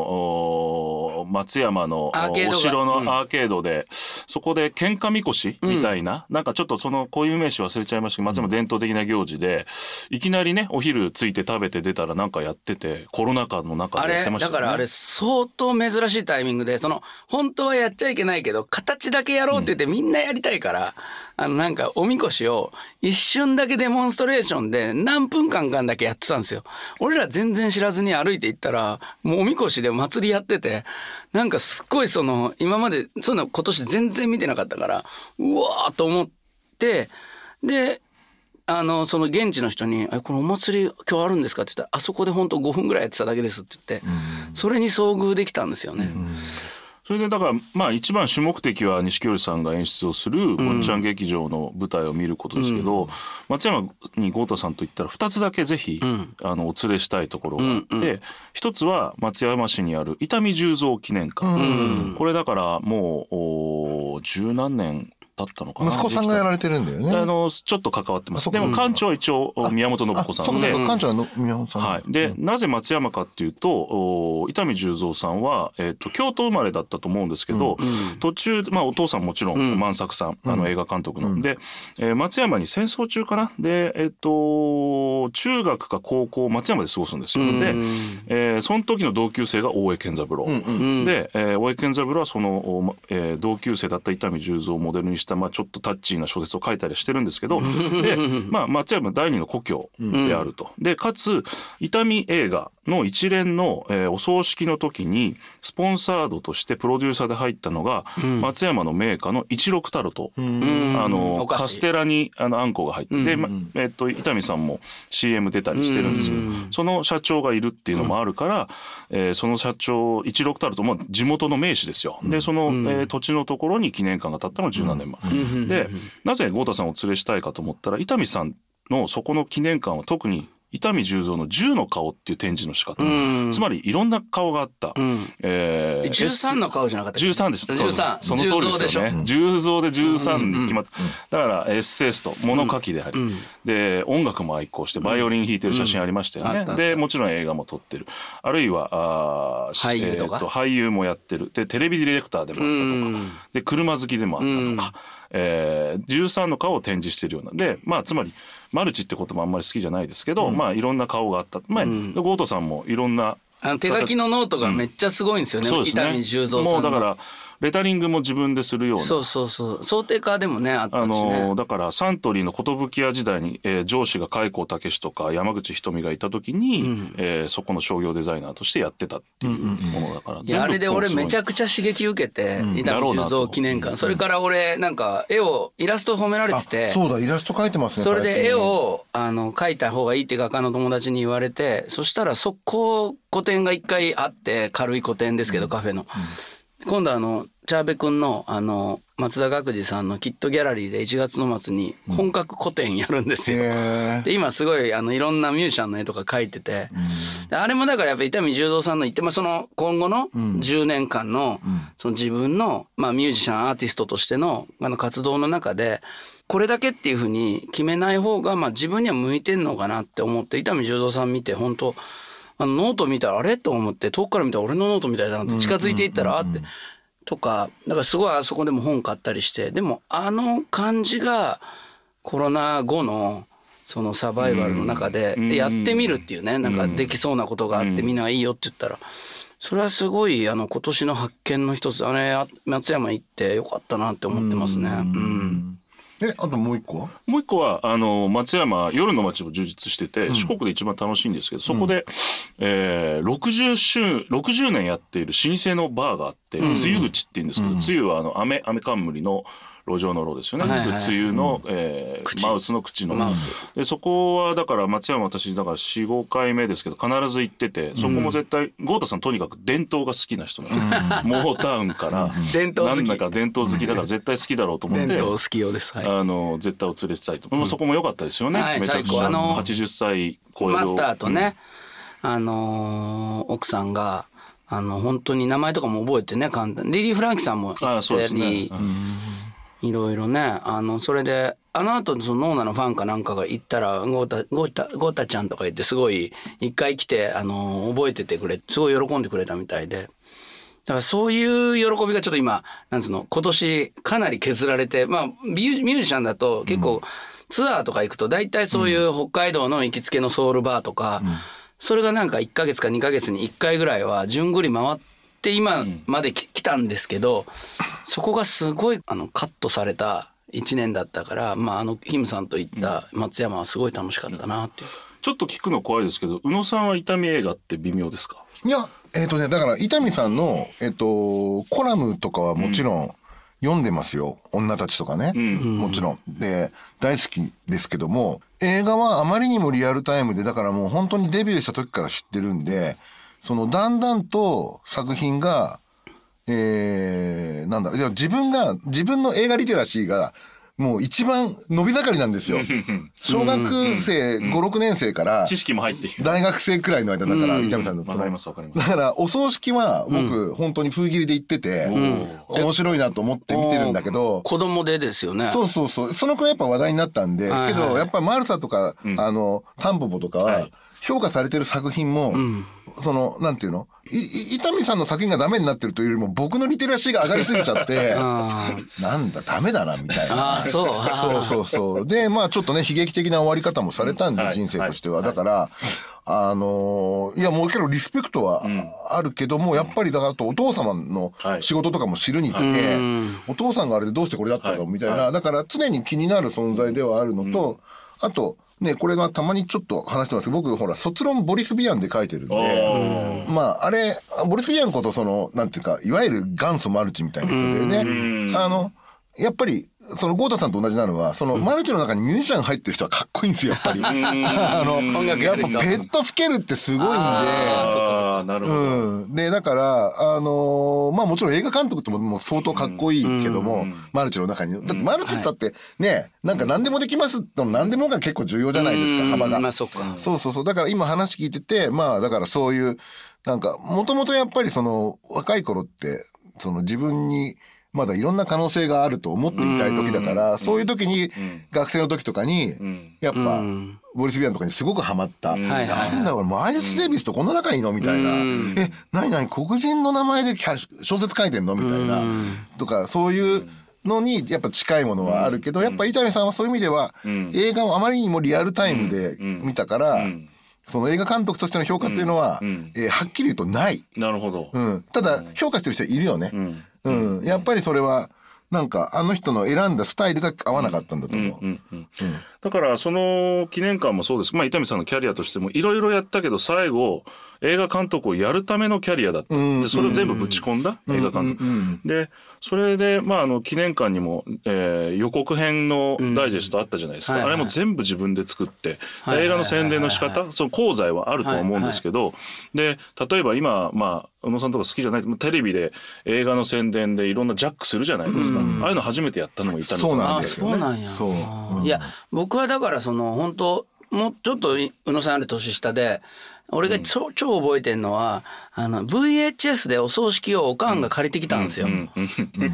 [1.28, 9.66] 松山のお城のアーケードで、うん、そこで喧嘩みこしみたいな、うん、なんかちょっとその固有名詞忘れちゃいましたけど松山伝統的な行事で
[10.10, 14.52] いきなりねお昼ついて食べて出たらなんかやっててコロナ禍の中でやってましたね。
[14.52, 20.94] だからあれ相当珍しいタイミングでその本当はやっちゃいけないけど形だけやろうって言ってみんなやりたいから。
[21.36, 26.62] あのなんかおみこしを一瞬だけデモンストレーションで何分間かだけやってたんですよ。
[27.00, 30.84] 俺ら全然知らずに歩いて行ったらもうおみこしで祭りやってて
[31.32, 35.04] なんかすっごいその今までそういうの今年全然見てなかったから
[35.38, 36.28] うわーと思っ
[36.78, 37.08] て
[37.62, 38.00] で
[38.66, 44.06] あのその現地の人に「このお祭り今日あるんですか?」って言ったら「あそこで本当5分ぐらいやってただけです」って言って、
[44.54, 46.10] それに遭遇できたんですよね。
[47.04, 53.08] それでだからまあ一番主目的は錦織さんが演出をする坊ちゃん劇場の舞台を見ることですけど、うん、
[53.48, 58.20] 松山に豪太さんといったら2つだけぜひ、うん、あのお連れしたいところがあって、うんうん、
[58.54, 63.26] 1つは松山市にある伊丹十三記念館、うん、これだからも
[64.18, 65.90] う十何年だったのかな。
[65.90, 67.16] 息子さんがやられてるんだよね。
[67.16, 68.50] あのちょっと関わってます。
[68.50, 70.72] でも館長は一応宮本信子さんで。
[70.72, 77.78] 館長は宮本さん、はい、で、なぜ松山かっていうと伊丹十三さんは、えー、と京都生まれだったと思うんですけど、
[78.20, 81.58] 途中、まあ、お父さんもちろん万作さん、あの映画監督の、で、
[81.98, 83.52] えー、松山に戦争中かな。
[83.58, 87.74] でえっ、と中学か高校松山で過ごすんですよ、で、
[88.26, 97.60] えー、その時の同級生が大江健三郎、で、えー、大江健三郎はその、えー、同級生だった伊丹十三をモデルにした、まあ、ちょっとタッチーな小説を書いたりしてるんですけど
[98.02, 98.16] で、
[98.50, 100.70] まあ、松山第二の故郷であると。
[100.78, 101.42] でかつ
[101.80, 116.36] 伊丹映画の一連の、えー、お葬式の時にスポンサードとしてプロデューサーで入ったのが、うん、松山の名家の一六タルト、あのカステラにあのあんこが入って、で、まえー、っと伊丹さんも CM 出たりしてるんですよ。
[116.70, 118.68] その社長がいるっていうのもあるから、
[119.10, 122.18] えー、その社長一六タルトも地元の名士ですよ。
[122.24, 125.10] でその、えー、土地のところに記念館が建ったのが17年
[125.66, 125.66] 前。
[125.66, 125.88] で
[126.24, 128.54] なぜ豪太さんを連れしたいかと思ったら伊丹さん
[128.90, 133.02] のそこの記念館は特に伊丹十三の十の顔っていう展示の仕方、
[133.52, 137.70] つまりいろんな顔があった、うん、えー、13の顔じゃなかった十三です。
[137.70, 139.22] 13その通りですよね。
[139.24, 140.84] 十三で十三に決まっ
[141.30, 148.06] た、だからエッセイスト物書きであり、うん、で音楽も愛好してバイオリン弾いてる写真ありましたよね、うん、でもちろん映画も撮ってる。
[148.42, 148.88] あるいは
[149.68, 151.50] あ俳優とか、えー、と俳優もやってる。
[151.52, 154.98] でテレビディレクターでもあったとか、で車好きでもあったとか、
[155.32, 157.50] えー、13の顔を展示しているような。
[157.52, 158.32] でまあつまり
[158.72, 167.16] マルチって言葉あんまり好きじゃないですけど、うん、まあいろんな顔があった、まあ、うん、ゴートさんもいろんなあの手書きのノートがめっちゃすごいんですよね、うん、伊丹十三さんもうだから
[167.62, 169.04] レタリングも自分でするような。
[169.04, 169.84] そうそうそう。
[169.84, 183.28] 想定化でもねあったしあねのだからサントリーの寿屋時代に、えー上司が海光武史とか山口ひとみがいた時に、えーそこの商業デザイナーとしてやってたっていうものだから、いやあれで俺めちゃくくちゃ刺激受けて伊だろうなと。
[183.28, 183.96] 丹十三記念館。
[183.96, 186.88] それから俺なんか絵をイラスト褒められてて。
[186.88, 196.06] そうだイラスト描いてますねそれで絵をあの描いた方がいいって画家の友達に言われてそしたら速攻個展が一回あって軽い個展ですけどカフェの。
[196.86, 203.58] 今度あのチャーベ君のあの松田学次さんのキットギャラリーで1月の末に本格個展やるんですよ。
[203.58, 204.22] へー。
[204.24, 206.88] で今すごいあのいろんなミュージシャンの絵とか描いてて、
[207.48, 211.60] であれもだからやっぱ伊丹十三さんの言って、まあ、その今後の10年間の
[211.96, 216.00] その自分の、まあ、ミュージシャンアーティストとしてのあの活動の中で
[216.48, 221.94] これだけっていうふうに決めない方がまあ自分には向いてんのかなって思って伊丹十三さん見て本当
[222.62, 223.56] あのノート見たらあれ？
[223.56, 226.60] と思って遠くから見たら俺のノートみたいだなって近づいていったらあって。
[227.24, 231.60] とかだからすごいあそこでも本買ったりしてでもあの感じが
[232.22, 233.46] コロナ後の
[233.84, 238.98] そのサバイバルの中でやってみるっていうねなんかできそうなことがあってみんないいよって言ったら。
[239.64, 244.88] それはすごいあの今年の発見の一つあれあ松山行ってよかったなって思ってますね。
[244.88, 245.71] うん
[246.22, 247.10] えあともう一個は？
[247.26, 252.06] もう一個はあの松山夜の街も充実してて、四国で一番楽しいんですけどそこで、
[252.58, 259.44] えー、60, 周60年やっている老舗のバーがあって「つゆ口」って言うんですけど、つゆはあの飴飴冠の
[259.86, 260.70] 路上の路ですよね。
[260.70, 260.88] はいはい。
[260.90, 262.44] はいつゆの、えー口。
[262.44, 263.16] マウスの口の。
[263.74, 271.22] でそこはだから松山私だから45回目ですけど必ず行っててそこも絶対豪太さんとにかく伝統が好きな人なん。
[271.24, 272.98] で、 モータウンから伝統好き。
[272.98, 275.06] なんだか伝統好きだから絶対好きだろうと思って。
[275.06, 275.96] 伝統好きようです。
[275.96, 276.06] はい。
[276.06, 279.26] あの絶対お連れしたいと、まあそこも良かったですよね、はいめちゃくちゃ。
[279.26, 281.56] あの80歳超えるマスターとね、
[282.22, 284.26] あのー奥さんが
[284.68, 286.90] あの本当に名前とかも覚えてね簡単。
[286.90, 288.50] リリー・フランキさんもああそうですね。
[288.50, 288.72] り、
[289.82, 300.08] いろいろねあのそれであの後そのノーナのファンかなんかが行ったらゴータゴータゴータちゃんとか言ってすごい一回来てあの覚えててくれすごい喜んでくれたみたいで。
[300.84, 307.02] だからそういう喜びがちょっと今なんつうの今年かなり削られてまあミューミュージシャンだと結構
[307.50, 311.22] ツアーとか行くと大体そういう北海道の行きつけのソウルバーとか、
[311.78, 314.98] それがなんか1ヶ月か2ヶ月に1回ぐらいは順繰り回っ
[315.42, 317.46] て今までき来たんですけど
[318.04, 324.90] そこがすごいあのカットされた1年だったから、まあ、あのヒムさんと行った松山はすごい楽しかったなっていう。
[325.22, 328.44] ちょっと聞くの怖いですけど宇野さんは痛み映画って微妙ですか？
[328.64, 333.14] いやえっ、とねだから伊丹さんのえっ、とコラムとかはもちろん
[333.62, 336.18] 読んでますよ、女たちとかね、もちろん。
[336.26, 342.96] で大好きですけども映画はあまりにもリアルタイムでだからもう本当にデビューした時から知ってるんで
[343.42, 345.80] そのだんだんと作品が
[346.46, 348.10] えー、なんだろう。
[348.10, 350.32] 自分が自分の映画リテラシーが
[350.76, 352.58] もう一番伸び盛りなんですよ。
[353.20, 358.04] 小学生5、6年生から知識も入ってきて大学生くらいの間だから、伊丹さんの。
[358.04, 358.88] わかりますわかります。
[358.88, 361.88] だから、お葬式は僕、本当に封切りで行ってて、
[362.48, 365.50] 面白いなと思って見てるんだけど、子供でですよね。
[365.52, 366.14] そうそうそう。
[366.14, 370.72] そのくらいやっぱ話題になったんで、けど、やっぱりマルサとか、あの、タンポポとかははい、
[371.02, 372.32] 評価されてる作品も、
[373.00, 373.88] その、なんていうの？
[374.10, 380.58] いい伊丹さんの作品がダメになってるというよりも、僕のリテラシーが上がりすぎちゃって、 あなんだ、ダメだな、みたいな。
[380.58, 380.88] あそう。
[380.88, 382.06] あそうそうそう。
[382.06, 385.16] で、まあちょっとね、悲劇的な終わり方もされたんで、はい人生としては。
[385.16, 385.24] はい。
[385.24, 385.70] だから、
[386.24, 388.64] あのーいや、もうけどリスペクトは
[389.10, 391.62] あるけども、やっぱりだからお父様のはい。
[391.62, 392.96] 仕事とかも知るにつけ、
[393.48, 394.86] お父さんがあれでどうしてこれだったの？
[394.86, 397.80] みたいな、だから常に気になる存在ではあるのと、
[398.20, 400.50] あと、ね、これがたまにちょっと話してます。
[400.50, 404.16] 僕、ほら、卒論ボリス・ビアンで書いてるんで、まあ、あれ、
[404.48, 408.92] ボリス・ビアンこと、その、なんていうか、いわゆる元祖マルチみたいな人でね、あの、
[409.38, 414.02] やっぱり、その、ゴータさんと同じなのは、その、マルチの中にミュージシャン入ってる人はかっこいいんですよ、やっぱり。
[414.04, 424.74] あの、やっぱペット吹けるってすごいんで、ああなるほど、うん、でだからあのーまあもちろん映画監督ってももう相当かっこいいけども、マルチの中に。
[424.74, 429.60] だってマルチだってね、なんか何でもできますって何でもが結構重要じゃないですか、幅が。
[429.60, 430.14] まあそっか。
[430.16, 430.64] そうそうそう。
[430.64, 432.96] だから今話聞いててまあだからそういう
[433.46, 436.24] なんかもともとやっぱりその若い頃って
[436.58, 437.56] その自分に
[437.92, 441.30] まだいろんな可能性があると思っていたい時だから、そういう時に
[441.70, 443.16] 学生の時とかに、ん。
[443.20, 443.62] やっぱ、
[444.14, 445.56] ボリス・ビアンとかにすごくハマった。
[445.56, 448.30] なんだ俺マイルス・デイビスとこんな仲いいのみたいな。
[448.82, 450.58] え、なになに黒人の名前で
[451.02, 452.22] 小説書いてんのみたいな。
[452.78, 453.68] とか、そういう
[454.06, 457.14] のにやっぱ近いものはあるけど、やっぱ伊谷さんはそういう意味では、
[457.52, 460.26] 映画をあまりにもリアルタイムで見たから、
[460.88, 464.02] その映画監督としての評価っていうのは、えーはっきり言うとない。
[464.16, 466.50] なるほど、うん、ただ評価してる人いるよね。
[467.04, 467.10] う
[467.42, 468.30] ん、やっぱりそれは
[468.70, 471.78] なんかあの人の選んだスタイルが合わなかったんだと思う。
[472.62, 474.54] だからその記念館もそうです。
[474.54, 477.24] まあ伊丹さんのキャリアとしてもいろいろやったけど最後
[477.60, 487.52] 映画監督をやるためのキャリアだった、でそれを全部ぶち込んだ映画監督、でそれでまああの記念館にも、えー予告編のダイジェストあったじゃないですか、はいはい。
[487.54, 488.98] あれも全部自分で作って、
[489.28, 492.32] 映画の宣伝の仕方その功罪はあるとは思うんですけど、
[492.74, 492.98] で
[493.30, 495.24] 例えば今まあ宇野さんとか好きじゃない？
[495.38, 495.92] テレビで
[496.24, 500.72] 映画の宣伝でいろんなジャックするじゃないですか、ああいうの初めてやったのも伊丹さんそうなんあですよね。
[500.72, 501.08] そうなんや。
[501.08, 501.32] そう。
[501.84, 502.00] いや
[502.32, 506.20] 僕はだからその本当もうちょっと宇野さんより年下で
[506.74, 508.44] 俺が超,、超覚えてんのは
[508.74, 511.86] あの VHS でお葬式をおかんが借りてきたんですよ。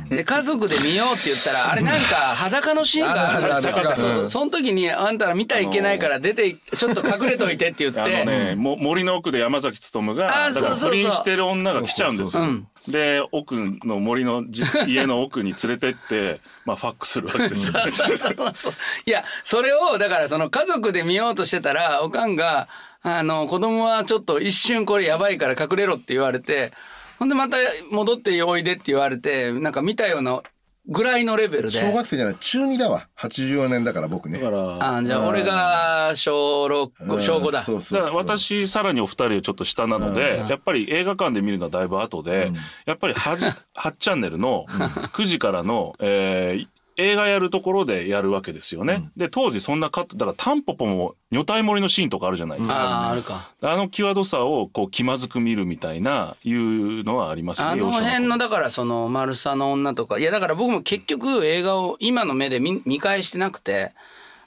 [0.08, 8.24] で家族で見ようって言ったらあれなんか裸のシーンがあるあるあるあるそうそうその時にあんたら見たらいけないから出てちょっと隠れといてって言っあのて。
[8.24, 12.44] ね、も森の奥で山崎努が不倫してる女が来ちゃうんですよ。
[12.91, 14.45] で奥の森の
[14.86, 17.80] 家の奥に連れてって、 まあ、ファックするわけですよ。
[17.89, 18.72] そうそうそうそう
[19.07, 22.68] いやそれをだからその家族で見ようとしてたらおかんが
[23.03, 26.72] あの子供はちょっと一瞬これやばいから隠れろって言われて
[27.18, 27.57] ほんでまた
[27.91, 30.43] 戻っておいでって言われてなんか見たような
[30.89, 31.70] ぐらいのレベルで。
[31.70, 33.07] 小学生じゃない中2だわ。
[33.18, 34.39] 84年だから僕ね。
[34.39, 37.62] だからあじゃあ俺が小6小5だ。
[37.62, 42.53] そうそうそうだから私さらにお二人ちょっと下なので、やっぱり映画館で見るのはだいぶ後で、
[42.86, 46.68] やっぱり 8, 8 チャンネルの9時からの、えー
[46.99, 49.09] 映画やるところでやるわけですよね。
[49.16, 52.82] で当時そんなカットだからタンポポも女体盛りのシーンとかあるじゃないですか。
[52.82, 57.68] あああるかあの際どさをこう気まずく見るみたいないうのはありますね。
[57.68, 63.92] あの辺のだからその「マルサの女」とかいやだから僕も結局映画を今の目で見見返してなくて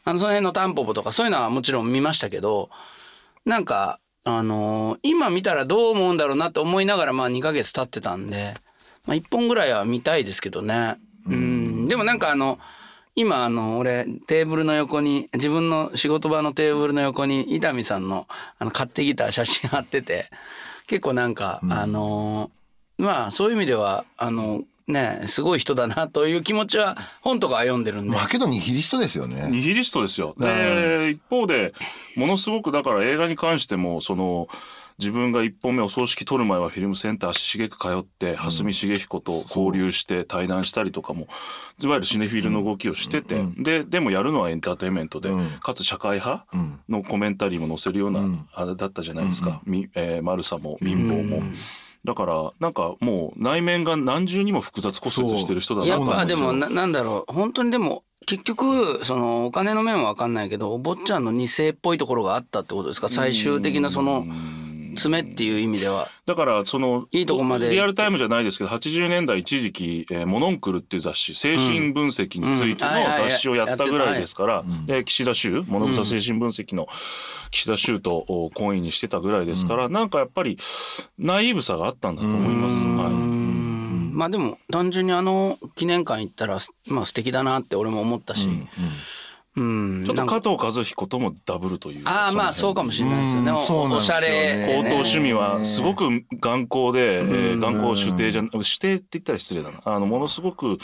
[0.04, 2.70] あのその辺のタンポポとかそういうのはもちろん見ましたけど
[3.46, 8.56] なんかあのー今見たらどう思うんだろうなって思いながらまあ2ヶ月経ってたんで、
[9.06, 10.98] まあ、1本ぐらいは見たいですけどね
[11.28, 12.58] うんでもなんかあの
[13.16, 18.30] 今あの俺テーブルの横に自分の仕事場のテーブルの横に伊丹さんの
[18.60, 20.30] あの買ってきた写真貼ってて
[20.88, 28.16] 結構なんか、あのーまあそういう意味ではあのねすごい人だなという気持ちは本とかは読んでるんで。
[28.16, 30.34] まあけどニヒリストですよねニヒリストですよ。
[30.40, 31.74] で、一方で、
[32.16, 34.48] ものすごくだから映画に関しても、その、
[35.02, 41.28] 自分が一本目お葬式撮る前はフィルムセンター足しげく通って、蓮見茂彦と交流して対談したりとかも、
[41.84, 45.32] いわゆるシネフィルの動きをしてて、で、でもやるのはエンターテインメントで、
[45.62, 46.46] かつ社会派
[46.88, 49.60] のコメンタリーも載せるような、あれだったじゃないですか。
[49.66, 51.42] みえー、マルサも民放も。
[52.06, 57.34] だから、なんかもう内面が何重にも複雑骨折してる人だなやっと思いますぱでもななんだろう。
[57.34, 63.10] 本当にでも結局そのお金の面は分かんないけどお坊ちゃんの二世っぽいところがあったってことですか？
[63.10, 64.26] 最終的なその
[64.96, 66.08] 爪っていう意味では。
[66.26, 67.70] だからそのいいとこまで。
[67.70, 76.88] リアルタイムじゃないですけど80年代一時期、えーモノンクルっていう雑誌精神分析についての雑誌をやったぐらいですから、で岸田修物草精神分析の
[77.52, 80.58] 岸田修とお懇意にしてたぐらいですから、なんかやっぱり
[81.18, 82.86] ナイーブさがあったんだと思います。
[82.86, 84.12] はうん。
[84.14, 88.68] まあでも単純にあの記念館行ったらまあ素敵だなって俺も思ったし、うん
[89.56, 93.52] い、ちょっと加藤和彦ともダブルというああまあそうかもしれないですよね。
[93.52, 94.56] おそうなんですよおしゃれ。
[94.58, 99.82] ね高等趣味はすごく頑固で、えー頑固主定じゃ指定って言ったら失礼だな。
[99.84, 100.78] あのものすごく、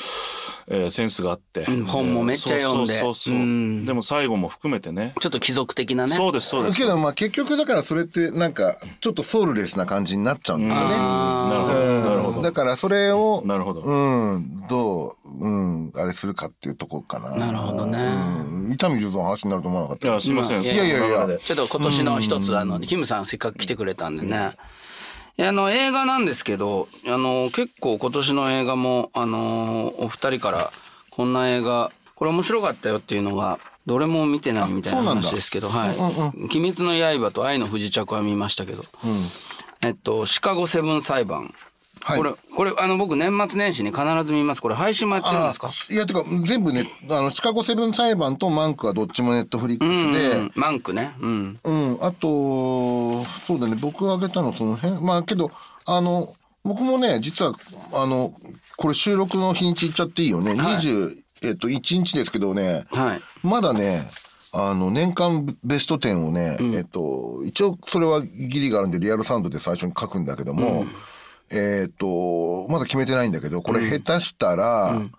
[0.70, 3.00] えーセンスがあって、ん本もめっちゃ読んで。
[3.00, 3.36] そうそうそうそう。
[3.36, 3.86] うん。
[3.86, 5.14] でも最後も含めてね。
[5.20, 6.14] ちょっと貴族的なね。
[6.14, 6.78] そうですそうです。
[6.78, 10.90] けどまあ結局だからそれってなんかちょっとソウルレスな感じになっちゃうんですよね。
[10.90, 12.42] なるほどなるほど。
[12.42, 13.82] だからそれをなるほど。
[13.82, 17.32] うんどううんあれするかっていうとこかな。
[17.32, 18.00] なるほどね。
[18.00, 18.74] うん。
[18.74, 20.08] 伊丹十三の話になると思わなかった。
[20.10, 20.64] いやすいません。
[20.64, 21.38] いやいやいや。
[21.38, 24.52] ちょっと今年の一つあのキムさんせっかく来てくれたんでね。
[25.40, 30.72] あの映画なんですけどあの結構今年の映画もあのお二人から
[31.12, 35.98] こんな映画これ面白かったよっていうのがどれも見てないみたいな話ですけど「はい。
[35.98, 38.84] 鬼滅の刃」と「愛の不時着」は見ましたけど、
[39.82, 41.54] えっと「シカゴセブン裁判」
[42.08, 42.18] はい。
[42.18, 44.62] これこれあの僕年末年始に必ず見ます。
[44.62, 45.70] これ配信もやってるんですか？
[45.94, 50.38] いやてか全部ねあのシカゴセブン裁判とマンクはどっちもネットフリックスで。
[50.38, 51.12] うんマンクね。
[51.20, 51.60] うん。
[51.64, 55.52] うん、あと、そうだね、僕が挙げたのその辺、まあけど、
[55.86, 56.34] あの、
[56.64, 57.54] 僕もね、実は、
[57.94, 58.34] あの、
[58.76, 60.54] これ収録の日にち言っちゃっていいよね。
[60.54, 63.22] 20、えっと、1日ですけどね、はい。
[63.44, 64.10] まだね、
[64.52, 70.86] あの、年間ベスト10をね、えっと、一応それはギリがあるんで、リアルサウンドで最初に書くんだけども、
[71.52, 75.12] えっ、ー、とまだ決めてないんだけどこれ下手したら、うん、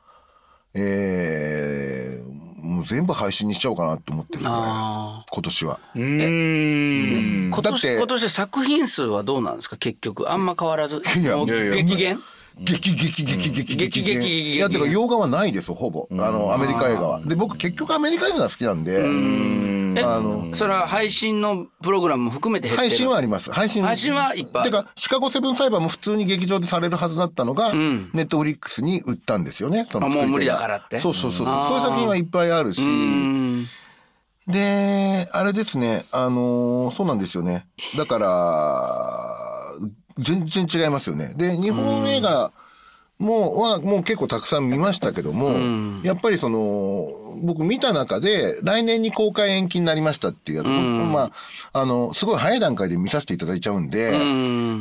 [0.74, 4.42] えー、もう全部配信にしちゃおうかなと思ってる。
[4.42, 5.80] 今年は。
[5.94, 7.50] うん。
[7.52, 9.76] 今年今年作品数はどうなんですか？
[9.76, 11.20] 結局あんま変わらず激
[11.96, 12.18] 減？
[12.60, 16.08] 激激激激激激激いやてか洋画はないですほぼ。
[16.10, 17.20] あのアメリカ映画は。
[17.20, 18.98] で僕結局アメリカ映画が好きなんで。
[19.00, 22.91] 激激あのそれは配信のプログラムも含めて減ってる？
[22.91, 23.53] 配信はあります。
[23.53, 23.82] 配信。
[23.82, 30.99] 配信はいっぱいてかシカゴセブン裁判も普通に劇場でされるはずだったのが、ネットフリックスに売ったんですよねそのもう無理だからって。
[30.99, 31.66] そうそうそうそう。
[31.68, 32.82] そういう作品はいっぱいあるし。
[32.82, 33.66] うん。
[34.47, 37.66] であれですねあのーそうなんですよね。
[37.97, 41.34] だから全然違いますよね。
[41.36, 42.53] で日本映画
[43.18, 45.50] もうはもう結構たくさん見ましたけども、
[46.04, 47.10] やっぱりその
[47.42, 51.32] 僕見た中で来年に公開延期になりましたっていうやつ、僕ま
[51.72, 54.12] ああのすごい早い段階で見させていただいちゃうんで、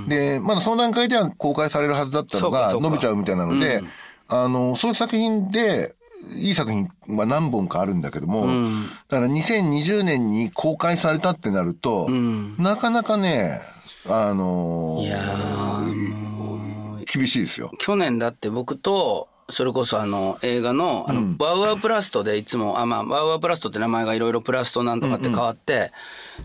[0.07, 3.81] でまだその段階では公開されるはずだったのが伸びちゃうみたいなので、
[4.27, 5.95] あのそういう作品で
[6.39, 8.45] いい作品は何本かあるんだけども、
[9.07, 13.61] だから2020年に公開されたってなると、なかなかね
[14.07, 16.26] あのーいやー
[17.11, 17.71] 厳しいですよ。
[17.79, 25.91] 去年だって僕とそれこそあの映画のあの、ワウワウプラストでいつもあまあワウワウプラストって名前がいろいろプラストなんとかって変わって、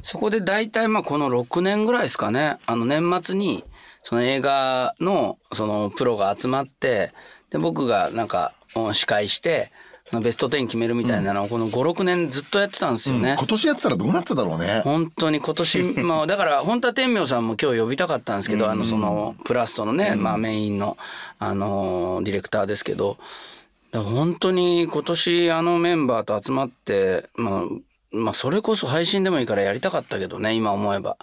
[0.02, 2.58] そこで大体まあこの6年ぐらいですかね。
[2.64, 3.64] あの年末に
[4.04, 7.12] その映画のそのプロが集まって
[7.50, 9.72] で僕がなんかうん司会して
[10.20, 13.36] ベスト10決めるみたいなのをこの56年ずっとやってたんですよね。
[13.38, 14.82] 今年やってたらどうなってただろうね。
[14.84, 20.96] 本当に今年 まあだから本当は天明さんも今日呼びたかったんですけど、あのそのプラストのね、まあメインの
[21.38, 23.16] あのディレクターですけど
[23.92, 27.62] 本当に今年あのメンバーと集まってまあ
[28.12, 31.16] まあそれこそ配信でもいいからやりたかったけどね今思えば、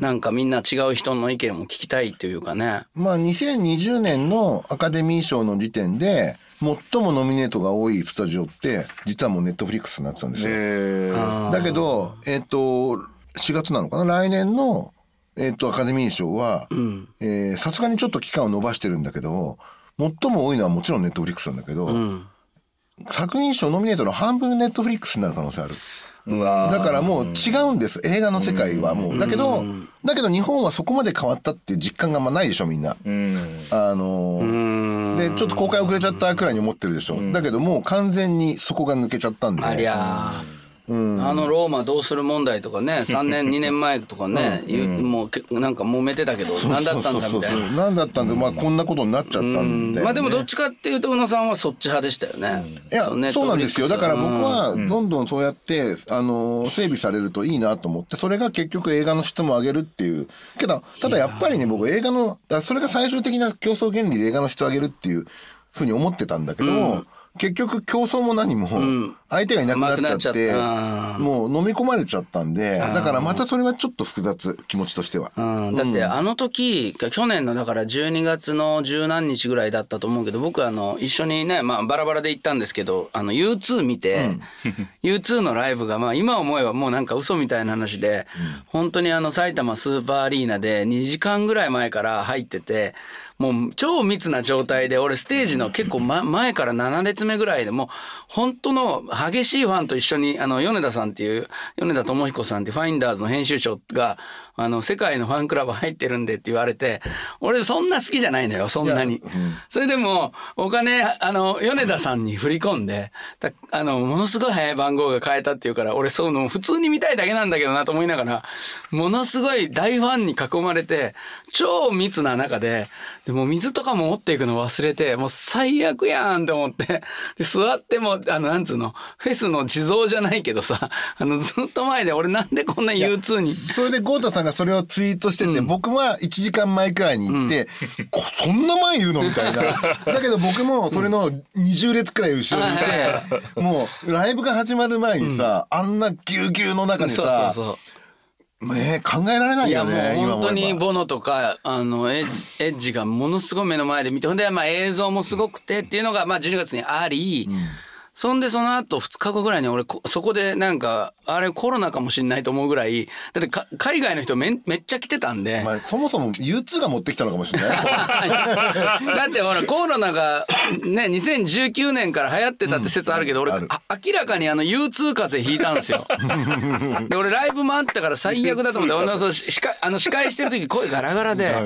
[0.00, 2.82] なんかみんな違う人の意見も聞きたいっていうかね。
[2.94, 10.50] まあ2020年のアカデミー賞の時点で最もノミネートが多いスタジオって実はもうネットフリックスになってたんですよ。
[10.52, 11.52] えー。
[11.52, 12.58] だけどえっ、と
[13.38, 14.18] 4月なのかな？
[14.18, 14.92] 来年の
[15.36, 16.68] えっ、とアカデミー賞は
[17.20, 19.58] えーさすがにちょっと期間を延ばしてるんだけど
[19.98, 21.88] 最も多いのはもちろんネットフリックスなんだけど、
[23.08, 25.74] 作品賞ノミネートの半分ネットフリックスになる可能性ある。
[26.26, 28.00] うわだからもう違うんです。
[28.04, 29.18] 映画の世界はもう。
[29.18, 29.64] だけど
[30.04, 32.96] だけど日本はそこまで変わったっていう実感があんまないでしょみんな。
[33.04, 33.36] うん。
[33.70, 39.62] あのーでちょっと公開遅れちゃったくらいに思ってるでしょ、だけどもう完全にそこが抜けちゃったんで。
[39.64, 40.59] ありゃー
[40.90, 47.66] あのローマどうする問題とかね 3年2年前とかね、言うもうけなんか揉めてたけど何だったんだみたいな。
[47.70, 48.34] 何だったんだ。
[48.34, 52.80] まあこんなことになっちゃったんで、まあでもどっちかっていうと宇野さんはそっち派でしたよね。
[52.90, 53.88] いやそうなんですよ。
[53.88, 60.28] だから僕はどんどんそうやって、あのー整備されるといいなと思ってそれが結局映画の質も上げるっていう。
[60.58, 65.26] けどただやっぱりね僕映画のそれが最終的な競争原理で映画の質を上げるっていう
[65.72, 67.04] ふうに思ってたんだけども、
[67.40, 68.68] 結局競争も何も
[69.30, 71.18] 相手がいなくなっちゃってた。
[71.18, 75.32] もう飲み込まれちゃったんでだからまたそれはちょっと複雑気持ちとしては。
[75.34, 84.36] うん、だってあの時去年のだから12月の十何日ぐらいだったと思うけど僕あの一緒にねまあバラバラで行ったんですけどあの U2 見て、
[85.02, 88.26] U2 のライブがまあ今思えばもうなんか嘘みたいな話で、
[88.66, 92.94] 本当にあの埼玉スーパーアリーナで2時間ぐらい前から入ってて
[93.40, 97.88] もう超密な状態で俺ステージの結構、ま、 前から7列目ぐらいでもう
[98.28, 104.18] 本当の激しいファンと一緒にあの米田さんっていう米田智彦さんってファインダーズの編集長が
[104.56, 107.00] あの世界のファンクラブ入ってるんでって言われて
[107.40, 109.22] 俺そんな好きじゃないのよそんなに。
[109.70, 118.44] それでもお金あの米田さんに振り込んでだあのものすごい早い番号が変えたっていうから俺そういうの普通に見たいだけなんだけどなと思いながら
[118.90, 121.14] ものすごい大ファンに囲まれて
[121.52, 122.86] 超密な中で
[123.30, 127.02] でもう水とかも持っていくの忘れてもう最悪やんって思って。
[127.36, 133.52] で座ってもあのなんつうのフェスの地蔵じゃないけどさあのずっと前で俺なんでこんな U2 に。
[133.52, 137.68] それで豪太さんがそれをツイートしてて、僕は1時間前くらいに行って、
[138.10, 139.62] こそんな前いるのみたいな。
[140.12, 147.78] だけど僕もそれの20列くらい後ろにいて、もうライブが始まる前にさ、あんなぎゅうぎゅうの中でそうそうさ、そう
[148.60, 150.16] ね考えられないいやもうよね。
[150.16, 157.48] 本当にボノとかあのエッジエッジがものすごい目の前で見てほんでまあ映像もすごくてっていうのがまあ12月にあり、
[158.20, 165.62] そんでその後2日後ぐらいに俺こそこでなんかあれコロナかもしんないと思うぐらいだってか海外の人めんめっちゃ来てたんで。
[165.64, 167.70] まあ、そもそも U2 が持ってきたのかもしれない。
[167.80, 170.44] だってほらコロナが
[170.84, 176.06] ね2019年から流行ってたって説あるけど、俺あるあ明らかにあの U2 風邪ひいたんですよ。
[177.08, 181.56] で俺ライブもあったから最悪だと思って俺の司会あの司会してる時声ガラガラで。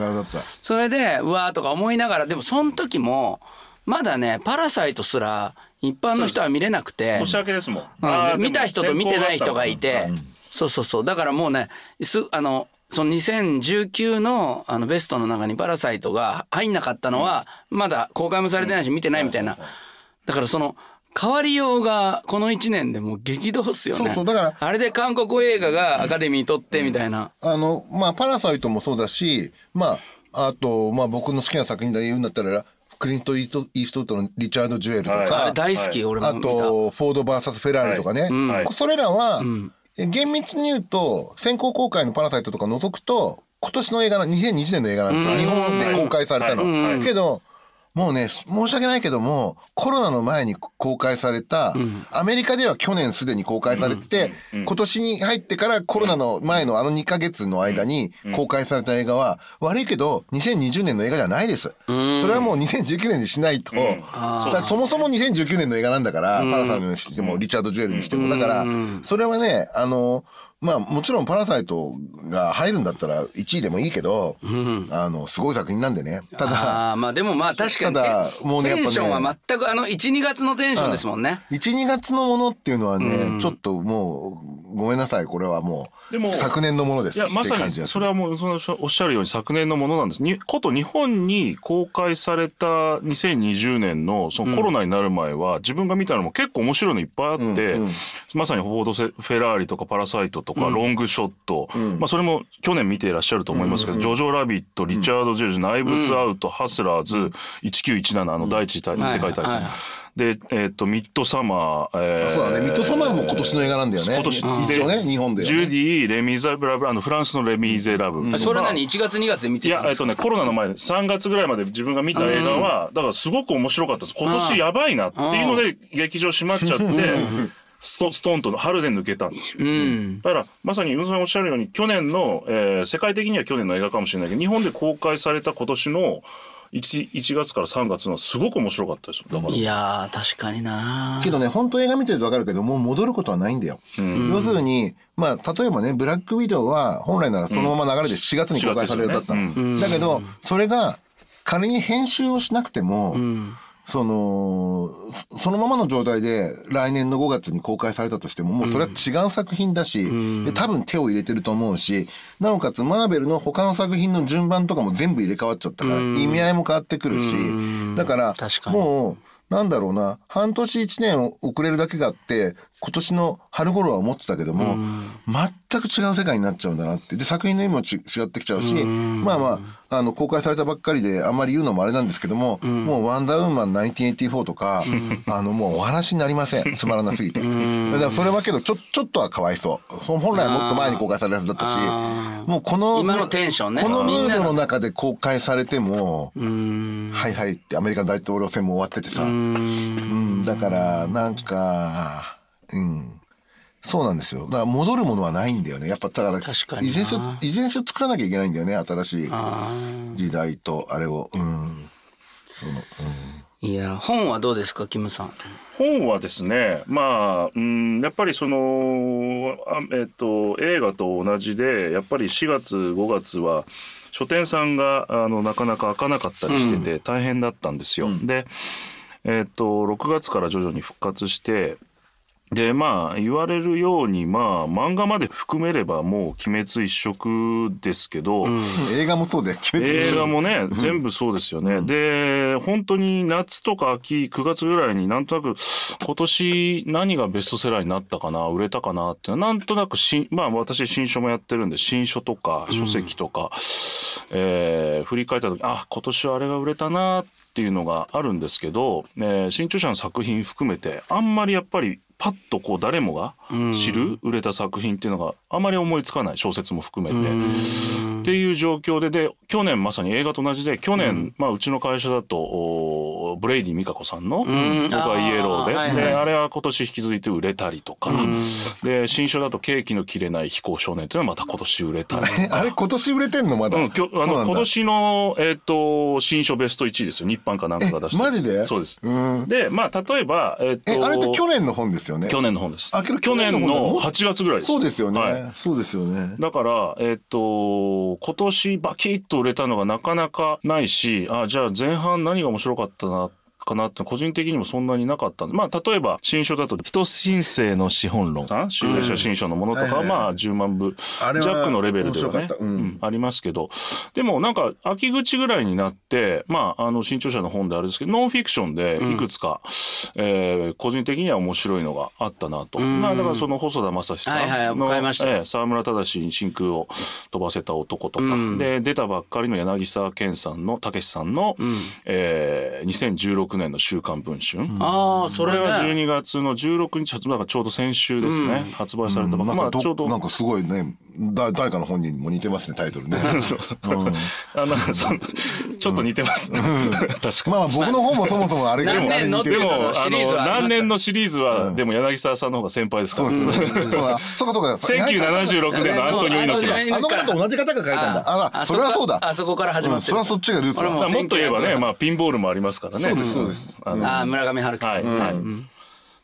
[0.63, 3.41] それでうわーとか思いながらでもその時も
[3.87, 5.55] まだね「パラサイト」すら
[5.89, 7.19] 一般の人は見れなくて。
[7.21, 8.35] 年明けですもん。
[8.35, 8.41] うん。
[8.41, 10.09] 見た人と見てない人がいて、
[10.51, 11.05] そうそうそう。
[11.05, 11.69] だからもうね
[12.03, 19.59] すあのその2019のあのベストの中に「パラサイト」が入んなかったのはまだ公開もされてないし見てないみたいな。
[20.27, 20.77] だからその
[21.19, 24.05] 変わりようがこの1年でもう激動っすよね。
[24.07, 24.25] そうそう。
[24.25, 29.99] だからあれで韓国映画がアカデミー取ってみたいな、あの、まあ、パラサイトもそうだし、ま
[30.33, 32.65] あ、あと、まあ、僕の好きな作品で言うんだったら、
[32.99, 35.55] クリント・イーストイーストウッドのリチャード・ジュエルとか、はい。
[35.55, 36.49] 大好き、俺もあ見た。
[36.49, 38.23] と、フォード VS フェラーリとかね。
[38.23, 38.67] はい。
[38.73, 39.43] それらは、
[39.97, 45.39] 厳密に言うと、先行公開のパラサイトとか除くと、今年の映画な、2020年の映画なんですよ。
[45.39, 46.65] 日本で公開されたの。
[46.65, 46.95] はい。
[46.97, 47.05] はい。
[47.05, 47.43] けど、
[47.95, 51.77] もうね、申し訳ないけども、コロナの前に公開された、
[52.11, 61.73] アメリカでは去年すでに公開されてて、今年に入ってからコロナの前のあの2ヶ月の間に公開された映画は、悪いけど、2020年の映画じゃないです。
[61.87, 63.73] それはもう2019年にしないと、
[64.65, 68.29] そもそも2019年の映画なんだから、パラサイトにしても、リチャード・ジュエルにしても。
[68.29, 68.67] だから、
[69.05, 70.25] それはね、あの、
[70.61, 71.95] まあもちろんパラサイト
[72.31, 74.37] が入るんだったら1位でもいいけど、
[74.91, 76.23] あの、すごい作品なんでね。
[76.39, 84.43] ただ、あーまあでもまあ確かにただえもうねやっぱねテンションは全くあの12月のテンションですもんね、1、2月のものっていうのはね、ちょっとも
[84.73, 87.75] う、ごめんなさい、これはもう、でも昨年のものですいやまさに。
[87.87, 90.23] それはもうそのおっしゃるように昨年のものなんです。
[90.23, 97.79] にこと日本に公開された2020年のそのコロナになる前は、自分が見たのも結構面白いのいっぱいあって、
[98.35, 107.31] まさにフォードセフェラーリとかパラサイトとかロングショット、まあそれも去年見ていらっしゃると思いますけど、ジョジョラビット、リチャード・ジェルジ、ナイブス・アウト、ハスラーズ、
[107.63, 109.61] 1917あの第一次大世界大戦。
[110.17, 114.15] で、えっ、と、ミッドサマー、えーそうだね、ミッドサマーも今年の映画なんだよね。
[114.15, 114.39] 今年。
[114.39, 118.31] 一応ね、日本ではね、ジュディ・レ・ミゼラブル、あのフランスのレ・ミゼラブ。
[118.31, 118.39] ル。
[118.39, 120.05] それ何？1月2月で見ていや、たんですか？
[120.09, 124.15] えっとね、コロナの前、3月ぐらいまで自分が見た映画は、だからすごく面白かったです。
[124.17, 126.85] 今年やばいなっていうので、劇場閉まっちゃって、
[127.85, 129.59] ストストーンと春で抜けたんですよ。
[129.61, 136.23] うんだから、まさに、宇野さんおっしゃるように、去年の、えー世界的には去年の映画かもしれないけど、日本で公開された今年の
[136.73, 139.27] 1、1月から3月のすごく面白かったですよ。
[139.31, 139.55] だから。
[139.55, 143.79] いやー確かになけどね、本当映画見てると分かるけど、もう戻ることはないんだよ。
[143.99, 149.81] 要するに、まあ、例えばね、ブラックウィドウは、本来ならそのまま流れで4月に公開されるだった4月ですよの。
[149.81, 150.99] だけど、それが、
[151.45, 153.17] 仮に編集をしなくても、
[153.87, 154.91] その、
[155.31, 160.05] そそのままの状態で来年の5月に公開されたとしても、もうそれは違う作品だし、
[160.45, 162.09] で多分手を入れてると思うし、
[162.41, 168.35] なおかつマーベルの他の作品の順番とかも全部入れ替わっちゃったから、意味合いも変わってくるし、だから
[168.73, 169.13] も
[169.51, 174.77] う、なんだろうな、半年1年遅れるだけがあって、今年の春頃は思ってたけども、
[175.27, 177.17] 全く違う世界になっちゃうんだなって。
[177.17, 184.85] で、作品の意味もち違ってきちゃうし、まあまあ、あの、公開されたばっかりであんまり言うのもあれなんですけども、もうワンダーウーマン1984とか、
[185.27, 186.77] あの、もうお話になりません。
[186.77, 187.41] つまらなすぎて。
[187.41, 187.47] だ
[187.99, 190.05] からそれはけど、ちょ、ちょっとはかわいそう。
[190.05, 193.83] そ本来はもっと前に公開されるはずだったあし、もうこの、今のテンションね。
[193.83, 197.11] このムードの中で公開されても、うん。
[197.15, 202.39] はいはいってアメリカ大統領選も終わっててさ、うん、だからなんか、
[202.73, 203.21] うん、
[203.83, 204.47] そうなんですよ。
[204.47, 205.89] だから戻るものはないんだよね。
[205.89, 208.77] やっぱだから確かにな依然性依然性作らなきゃいけないんだよね。
[208.77, 209.71] 新しいあ
[210.17, 211.31] 時代とあれを。
[211.33, 211.89] うん、
[212.59, 215.33] そのうんーいや本はどうですかキムさん
[215.79, 223.65] 本はですねまあうんやっぱりそのあえっと映画と同じでやっぱり4月5月は
[224.11, 228.11] 書店さんがあのなかなか開かなかったりしてて大変だったんですよ。
[228.23, 228.47] で
[229.25, 231.79] えっと6月から徐々に復活して
[232.55, 238.47] でまあ言われるようにまあ漫画まで含めればもう鬼滅一色ですけど、
[238.97, 239.59] 映画もそうだよ。
[239.75, 241.83] 鬼滅映画もね、全部そうですよね。
[241.83, 245.55] で、本当に夏とか秋、9月ぐらいになんとなく、
[246.05, 253.51] 今年何がベストセラーになったかな、売れたかなってなんとなくし、まあ私新書もやってるんで、新書とか書籍とか、
[254.31, 263.35] えー振り返った時、あ、今年はあれが売れたなっていうのがあるんですけど、えー新著者の作品含めて、あんまりやっぱりパッとこう誰もが
[263.75, 267.31] 知る売れた作品っていうのがあまり思いつかない小説も含めて。
[268.23, 278.13] っていう状況でで去年まさに映画と同じで去年、まあ、うちの会社だとおブレイディ美香子さんの「僕はイエローで」あーはいはいであれは今年引き続いて売れたりとか。
[278.83, 282.27] で新書だと「ケーキの切れない非行少年」っていうのはまた今年売れたり。
[282.41, 283.79] え あれ今年売れてんのまだ？
[283.79, 287.29] うん、きょあの今年の、えっと新書ベスト1位ですよ。
[287.29, 288.65] 日版かなんかが出してえマジで？
[288.65, 289.01] そうです。
[289.03, 289.47] うん。
[289.47, 292.29] でまあ例えば、えっとえ、あれって去年の本ですよね？
[292.29, 292.91] 去年の本です。
[293.21, 294.67] 去年の本のだ8月ぐらいです。
[294.67, 295.21] そうですよね。
[295.21, 295.53] はい。
[295.55, 296.37] そうですよね。
[296.39, 303.31] だから、えっと、今年バキッと売れたのがなかなかないし、あ、じゃあ前半何が面白かったな
[303.65, 312.49] かなって個人的にもそんなになかったまあ例えば新書だと「人申請の資本論」さん集英社新書のものとか、まあ10万部あれは弱のレベルではね。
[312.61, 312.69] うん。
[312.69, 313.69] うんありますけど。
[314.15, 319.61] でもなんか秋口ぐらいになってまああの新潮社の本であれですけどノンフィクションでいくつか、
[320.15, 325.29] えー個人的には面白いのがあったなと、まあだからその細田正史さはいはいんの買いました。
[325.29, 326.89] よえー沢村忠に真空を
[327.31, 328.25] 飛ばせた男とか、
[328.59, 331.57] で出たばっかりの柳沢健さんの武さんの、
[332.05, 339.71] えー2016年の「週刊文春」ああそれこれはね12月の16日発売だからちょうど先週ですね、発売されたばっかり、まなん。
[339.71, 340.95] かあちょうどどなんかすごいね。
[341.17, 343.17] だ誰かの本人にも似てますねタイトルね。
[343.41, 343.59] そう。
[344.55, 345.19] あなんかその
[345.79, 346.51] ちょっと似てます。
[346.51, 346.61] ね、
[347.23, 347.51] 確かに。
[347.53, 353.31] まあ僕の本もそもそもあれが何年のでも、あの、何年のシリーズは、でも柳沢さんの方が先輩ですから。
[353.31, 354.19] そうそうそうだそうか。
[354.37, 354.77] そうか。
[354.87, 356.97] 1976年のアントニオ猪木だ。
[356.97, 358.23] あの方と同じ方が書いたんだ。
[358.27, 359.19] あら、それはそうだ。
[359.23, 360.09] あそこから始まってる。
[360.11, 360.81] それはそっちがルーツだ。
[360.83, 363.05] 俺まあもっと言えばね、1900まあ、ピンボールもありますからね。
[363.05, 363.83] そうですそうです。
[363.85, 365.35] あのああ村上春樹さん、はい、はい。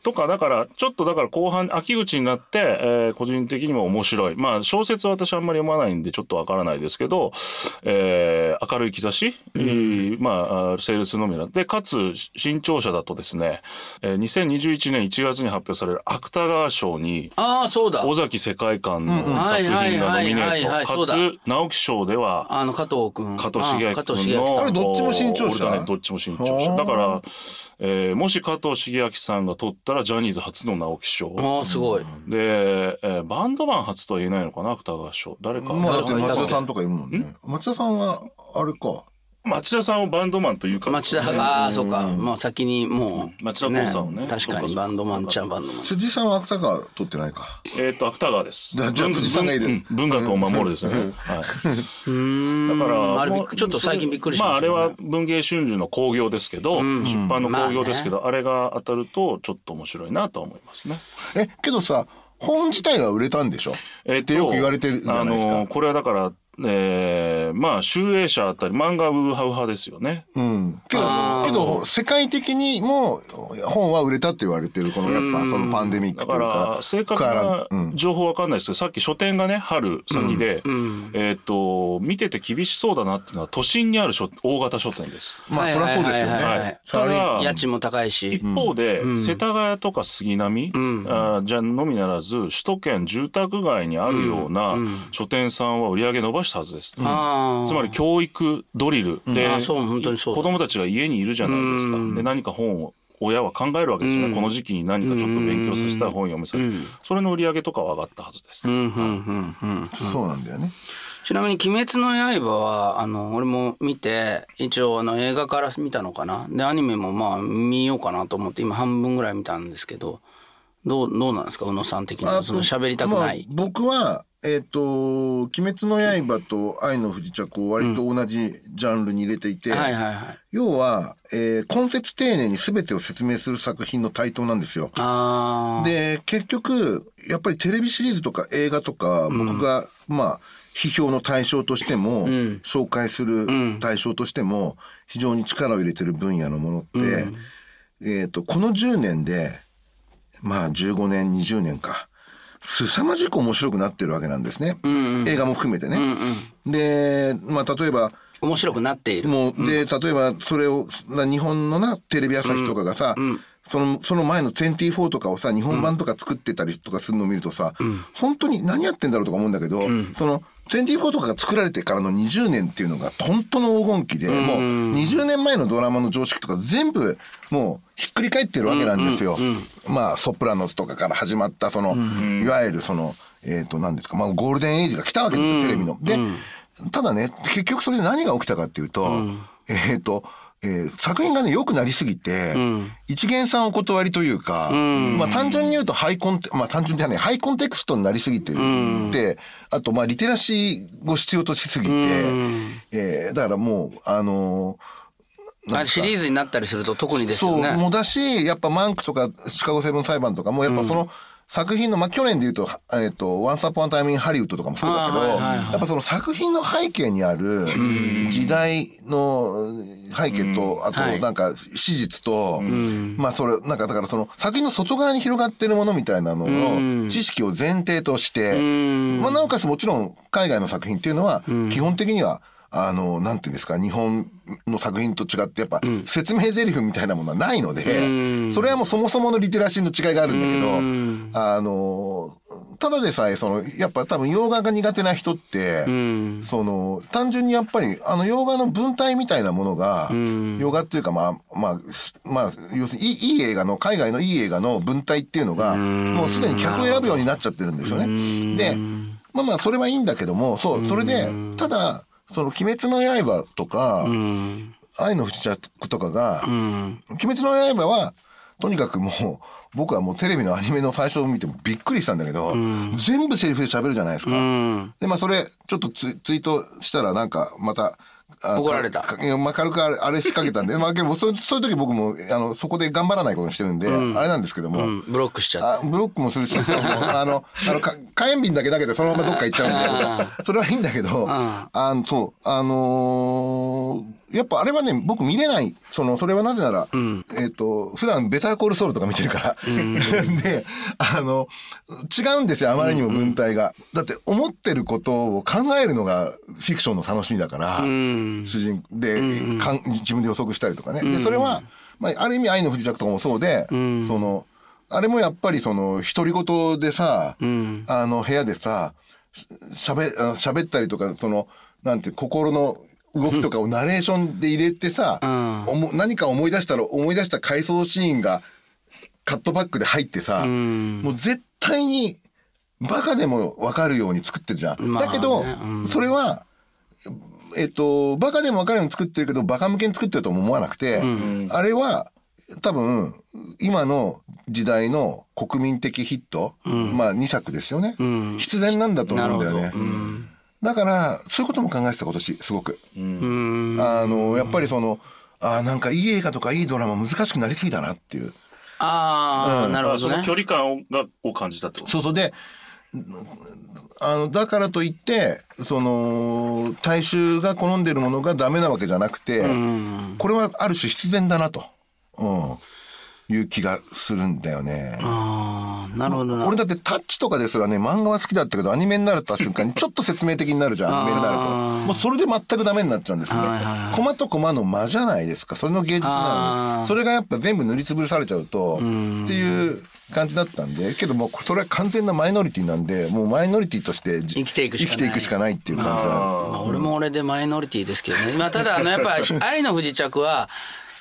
[0.03, 4.35] とかだからちょっとだから後半秋口になって、えー個人的にも面白い。
[4.35, 7.31] まあ小説は私あんまり読まないんでちょっとわからないですけど、
[7.83, 13.61] えー明るい兆し、えーまああセールスのみなでかつ新潮社だとですね、
[14.01, 18.05] えー2021年1月に発表される芥川賞にああそうだ。
[18.05, 20.65] 尾崎世界観のうん作品がノミネはいはいはい。
[20.65, 21.05] はいート。
[21.05, 23.37] かつ直木賞ではあの加藤君。
[23.37, 25.67] 加藤茂明あ加藤君のあれどっちも新潮社？
[25.67, 26.75] オルタネどっちも新潮社。
[26.75, 27.21] だから、
[27.83, 31.35] えーもし加藤茂明さんが取ったらジャニーズ初の直木賞。
[31.39, 32.03] ああすごい。
[32.27, 37.33] で、えーバンドマン初とは言えないのかな芥川賞誰か、まあだってうん町田さんとかいるもんね。
[37.43, 38.21] 町田さんは
[38.53, 39.03] あれか。
[39.43, 40.91] 町田さんをバンドマンというか。
[40.91, 42.03] 町田ああそうか。
[42.03, 47.61] もう先にもう町田光さんをね確かにバンドマンちゃんバンドマン辻さんは芥川取ってないか。
[47.79, 49.65] えっ、と芥川ですじゃあじゃあ文藤さんがいる。
[49.65, 49.85] うん。
[49.89, 51.09] 文学を守るですよね、はい、
[52.79, 54.69] だからあれちょっと最近びっくりしましたね。
[54.69, 60.97] まああれは文芸春秋の興行ですけど、出版の興行ですけど、あれが当たるとちょっと面白いなとは思いますね。
[61.35, 62.05] え、けどさ、
[62.37, 63.73] 本自体は売れたんでしょ？
[64.05, 65.51] えってよく言われてるじゃないですか。
[65.51, 66.31] あのこれはだから、
[66.65, 70.25] えー、まあ集英社あたり漫画ウーハウハですよね。
[70.35, 70.81] うん。
[70.87, 71.03] けど、
[71.45, 73.21] けど、世界的にも
[73.65, 76.75] 本は売れたって言われてる、このやっぱそのパンデミックだかというか。
[76.77, 77.91] ら正確からなうん。
[77.95, 80.63] 情報わかんないですけど、さっき書店がね春先で、
[81.13, 85.41] えっ、と見てて厳しそうだなっていうのは都心にある書大型書店です。
[85.49, 86.59] まあ、そりゃそうですよはい。
[86.59, 86.79] はい。
[86.87, 88.33] ただ家賃も高いし。
[88.33, 94.75] 一方で、世田谷とか杉並、あーじゃのみならず首都圏住宅街にあるような
[95.11, 96.95] 書店さんは売り上げ伸ばしたはずです。
[96.99, 99.21] あつまり教育ドリル。
[99.25, 100.41] で、あそう本当にそうだ。
[100.41, 101.97] 子供たちが家にいるじゃないですか。
[102.15, 102.93] で何か本を
[103.23, 106.71] 親は考えるわけですよね、この時期に何かちょっと勉強させたい本を読めさせる、
[107.03, 108.67] それの売り上げとかは上がったはずです。
[108.67, 109.89] あうんうんうんうん。
[109.93, 110.71] そうなんだよね。
[111.23, 116.47] ちなみに「鬼滅の刃は」あの俺も見て一応あの映画から見たのかな。
[116.49, 120.19] でアニメもまあ見ようかなと思って今半分ぐらい見たんですけど
[120.83, 121.67] どうどうなんですか？
[121.67, 122.43] 宇野さん的には。
[122.43, 130.39] その喋りたくない、まあ、僕は、えっ、と、鬼滅の刃と愛の不時着を割と同じジャンルに入れていて、はいはいはい。
[130.51, 134.91] 要は、えー根節丁寧に全てを説明する作品の対等なんですよ。
[135.85, 140.39] で、結局、やっぱりテレビシリーズとか映画とか、僕が、まあ、
[140.73, 142.27] 批評の対象としても、
[142.63, 144.75] 紹介する対象としても、
[145.05, 147.27] 非常に力を入れてる分野のものって、
[148.03, 149.51] えっ、と、この10年で、
[150.41, 152.07] まあ15年、20年か、
[152.61, 154.77] 凄まじく面白くなってるわけなんですね。
[155.27, 155.97] 映画も含めてね。
[156.65, 159.29] で、まあ例えば、面白くなっている。
[159.29, 163.15] もう、で、例えばそれを、な日本のな、テレビ朝日とかがさ、
[163.63, 167.73] その、その前の24とかをさ、日本版とか作ってたりとかするのを見るとさ、
[168.13, 169.81] 本当に何やってんだろうとか思うんだけど、
[170.13, 170.43] その、
[170.77, 177.17] 24とかが作られてからの20年っていうのが本当の黄金期で、もう20年前のドラマの常識とか全部
[177.49, 179.37] もうひっくり返ってるわけなんですよ。
[179.87, 181.95] まあ、ソプラノスとかから始まった、その、
[182.41, 185.97] いわゆるその、えっ、と、何ですか、まあ、ゴールデンエイジが来たわけですよ、テレビの。
[186.01, 186.17] で、
[186.91, 189.11] ただね、結局それで何が起きたかっていうと、
[189.67, 190.23] えっ、と、
[190.63, 192.53] えー作品がね、良くなりすぎて、
[193.07, 198.53] 一元さんお断りというか、まあ単純に言うとハイコンテ、まあ単純じゃない、ハイコンテクストになりすぎて
[199.11, 199.39] て、
[199.71, 201.93] あとまあリテラシーを必要としすぎて、
[202.91, 205.01] えーだからもう、あのー
[205.73, 211.07] あシリーズになったりすると特にですよそう、ねもうだし、やっぱマンクとかシカゴセブン裁判とかも、やっぱその、
[211.51, 215.71] 作品の、まあ、去年で言うと、えっ、と、Once Upon a Time in Hollywood とかもそうだけど、はいはいはい。
[215.73, 217.65] やっぱその作品の背景にある
[218.29, 219.69] 時代の
[220.15, 221.19] 背景と、あとはい。
[221.19, 228.53] なんか史実と、まあそれ、なんかだからその作品の外側に広がってるものみたいなのの知識を前提として、
[229.19, 232.41] まあなおかつもちろん海外の作品っていうのは基本的には
[232.73, 234.31] あの、なんていうんですか、日本
[234.65, 242.29] の作品と違って、やっぱ、説明台詞みたいなものはないので、それはもうそもそものリテラシーの違いがあるんだけど、あの、
[242.79, 245.83] ただでさえ、その、やっぱ多分洋画が苦手な人って、
[246.43, 250.09] その、単純にやっぱり、あの、洋画の文体みたいなものが、
[250.57, 258.55] 洋画っていうか、まあ、まあ、すまあ、要するにいい、いい映画の、海外のいい映画の文体っていうのが、もうすでに客を選ぶようになっちゃってるんですよね。
[258.55, 258.77] で、
[259.33, 264.05] まあまあ、それはいいんだけども、そう、それで、ただ、その、鬼滅の刃とか、
[264.99, 265.57] 愛の不時着
[265.89, 268.13] とかが、鬼滅の刃は、
[268.59, 269.39] とにかくもう、
[269.75, 272.53] 僕はもうテレビのアニメの最初を見てもびっくりしたんだけど、
[272.95, 274.31] 全部セリフで喋るじゃないですか。
[274.99, 277.97] で、まあそれ、ちょっとツイートしたらなんか、また、あ
[278.43, 279.05] 怒られた。
[279.37, 285.03] まあ、軽くあれあれ仕掛けたんで、まあ、でもそうそういう時僕もあのそこで頑張らないことにしてるんで、あれなんですけども、うん。
[285.07, 295.75] ブロックしちゃっあブロックもするし、もうあの、あの、 か火炎瓶だけだけど、そのままどっか行っちゃうんで、それはいいんだけど、あの、そう、あのーやっぱあれはね、僕見れない。
[295.89, 296.87] その、それはなぜなら、
[297.35, 299.55] えっ、と、普段ベターコールソウルとか見てるから。
[300.41, 300.65] で、
[300.97, 301.47] あの、
[301.89, 303.73] 違うんですよ、あまりにも文体が。
[303.93, 309.15] だって、思ってることを考えるのがフィクションの楽しみだから、主人で、
[309.59, 311.01] かん自分で予測したりとかね。
[311.01, 311.61] で、それは、
[311.99, 313.75] まあ、ある意味愛の不時着とかもそうで、そ
[314.19, 314.45] の、
[314.89, 317.35] あれもやっぱりその、独り言でさ、
[317.87, 318.93] あの、部屋でさ、
[319.75, 321.47] しゃべ、あ喋ったりとか、その、
[321.83, 322.77] なんて、心の
[323.13, 325.19] 動きとかをナレーションで入れてさ、
[325.67, 328.41] おも何か思い出したら、思い出した回想シーンが、
[329.25, 332.17] カットバックで入ってさ、もう絶対に、
[332.79, 334.81] バカでもわかるように作ってるじゃん。
[334.81, 335.07] まあね。
[335.07, 335.43] だけど、
[335.87, 336.45] それは、
[337.57, 341.01] えっと、バカでもわかるように作ってるけど、バカ向けに作ってるとも思わなくて、
[341.49, 342.11] あれは、
[342.61, 343.15] 多分、
[343.59, 347.95] 今の時代の国民的ヒット、まあ2作ですよね。
[348.37, 349.71] 必然なんだと思うんだよね。
[350.61, 352.79] だから、そういうことも考えてた今年、すごく。
[352.95, 353.77] うん。
[353.79, 354.99] あの、やっぱりその、
[355.39, 358.33] あーなんかいい映画とかいいドラマ難しくなりすぎだなっていう。
[358.77, 360.13] ああ、なるほどね。
[360.13, 361.91] その距離感をがを感じたってこと。
[361.91, 362.13] そうそう。
[362.13, 362.31] で、
[364.01, 369.41] あの、だからといって、その、大衆が好んでるものがダメなわけじゃなくて、
[370.17, 371.63] これはある種必然だなと、
[372.17, 372.57] うん、
[373.33, 374.97] いう気がするんだよね。
[375.01, 381.43] ああなるほどな俺だってタッチとかですらね、漫画は好きだったけど、アニメになった瞬間にちょっと説明的になるじゃん、アニメになると。
[381.43, 383.41] もうそれで全くダメになっちゃうんですね。
[383.93, 385.55] コマとコマの間じゃないですか。
[385.55, 386.87] それの芸術なのに。
[386.87, 388.85] それがやっぱ全部塗りつぶされちゃうと、って
[389.33, 396.09] いう感じだったんで、けどもうそれは完全なマイノリティなんで、もうマイノリティとしてじ生きていくしかない生きていくしかないっていう感じだ。
[396.09, 398.37] まあ、俺も俺でマイノリティですけどね。
[398.37, 400.49] まあ、ただ、あの、やっぱ、愛の不時着は、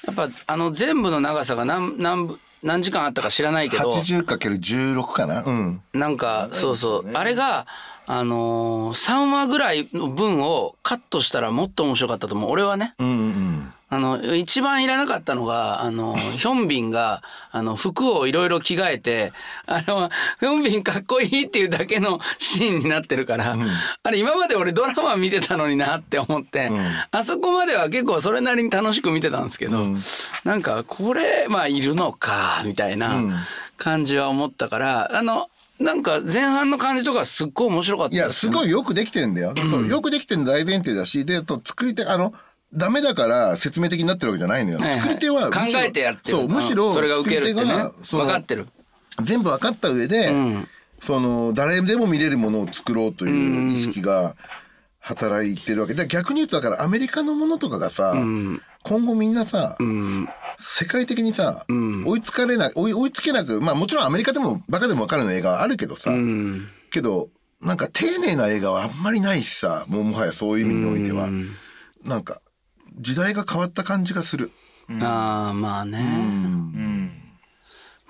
[0.07, 5.43] やっぱ、あの、全部の長さが何、何部、何時間あったか知らないけど、80×16 かな？
[5.45, 5.83] うん。
[5.93, 7.67] なんか、そうそう、あれが、
[8.07, 12.51] あのー、3話ぐらいの分をカットしたらもっと面白かったと思う。
[12.51, 12.95] 俺はね。
[12.99, 13.73] うんうん。
[13.93, 19.33] あの、一番いらなかったのが、あの、ヒョンビンが、あの、服をいろいろ着替えて、
[19.67, 23.57] あの、ヒョンビンかっこいいっていうだけのシーンになってるから、
[24.05, 26.71] あれ今まで俺ドラマ見てたのになって思って、
[27.11, 29.85] あそこまでは結構それなりに楽しく見てたんですけど、
[30.45, 33.45] なんか、これ、まあ、いるのか、みたいな
[33.77, 35.49] 感じは思ったから、あの、
[35.81, 39.55] なんか前半の感じとかすっごい面白かったいや、すごいよくできてるんだよ。
[39.89, 42.35] よくできてるの大前提だし、で、あと作り手、あの、
[42.73, 44.79] ダメだから説明的になってるわけじゃないのよ。
[44.79, 45.01] はいはい。
[45.01, 46.39] 作り手は考えてやってる。
[46.39, 46.93] そう、むしろ、うん。
[46.93, 47.65] それが受けるってね。
[47.65, 48.69] 分かってる。
[49.23, 50.31] 全部分かった上で、
[51.01, 54.37] その、誰でも見れるものを作ろうという意識が
[55.01, 55.95] 働いてるわけ。
[55.95, 58.15] で、逆に言うとだからアメリカのものとかがさ、
[58.83, 59.77] 今後みんなさ、
[60.59, 61.67] 世界的にさ、
[62.07, 66.13] 追いつかれな追い、追いつけなく、まあもちろんアメリカでもバカでも分かるような映画はあるけどさ、
[66.91, 71.29] けど、なんか丁寧な映画はあんまりないしさ、もうもはやそういう意味においては、
[72.05, 72.41] なんか、
[72.99, 74.51] 時代が変わった感じがする。
[75.01, 75.99] ああ、まあね。
[76.01, 77.13] うん。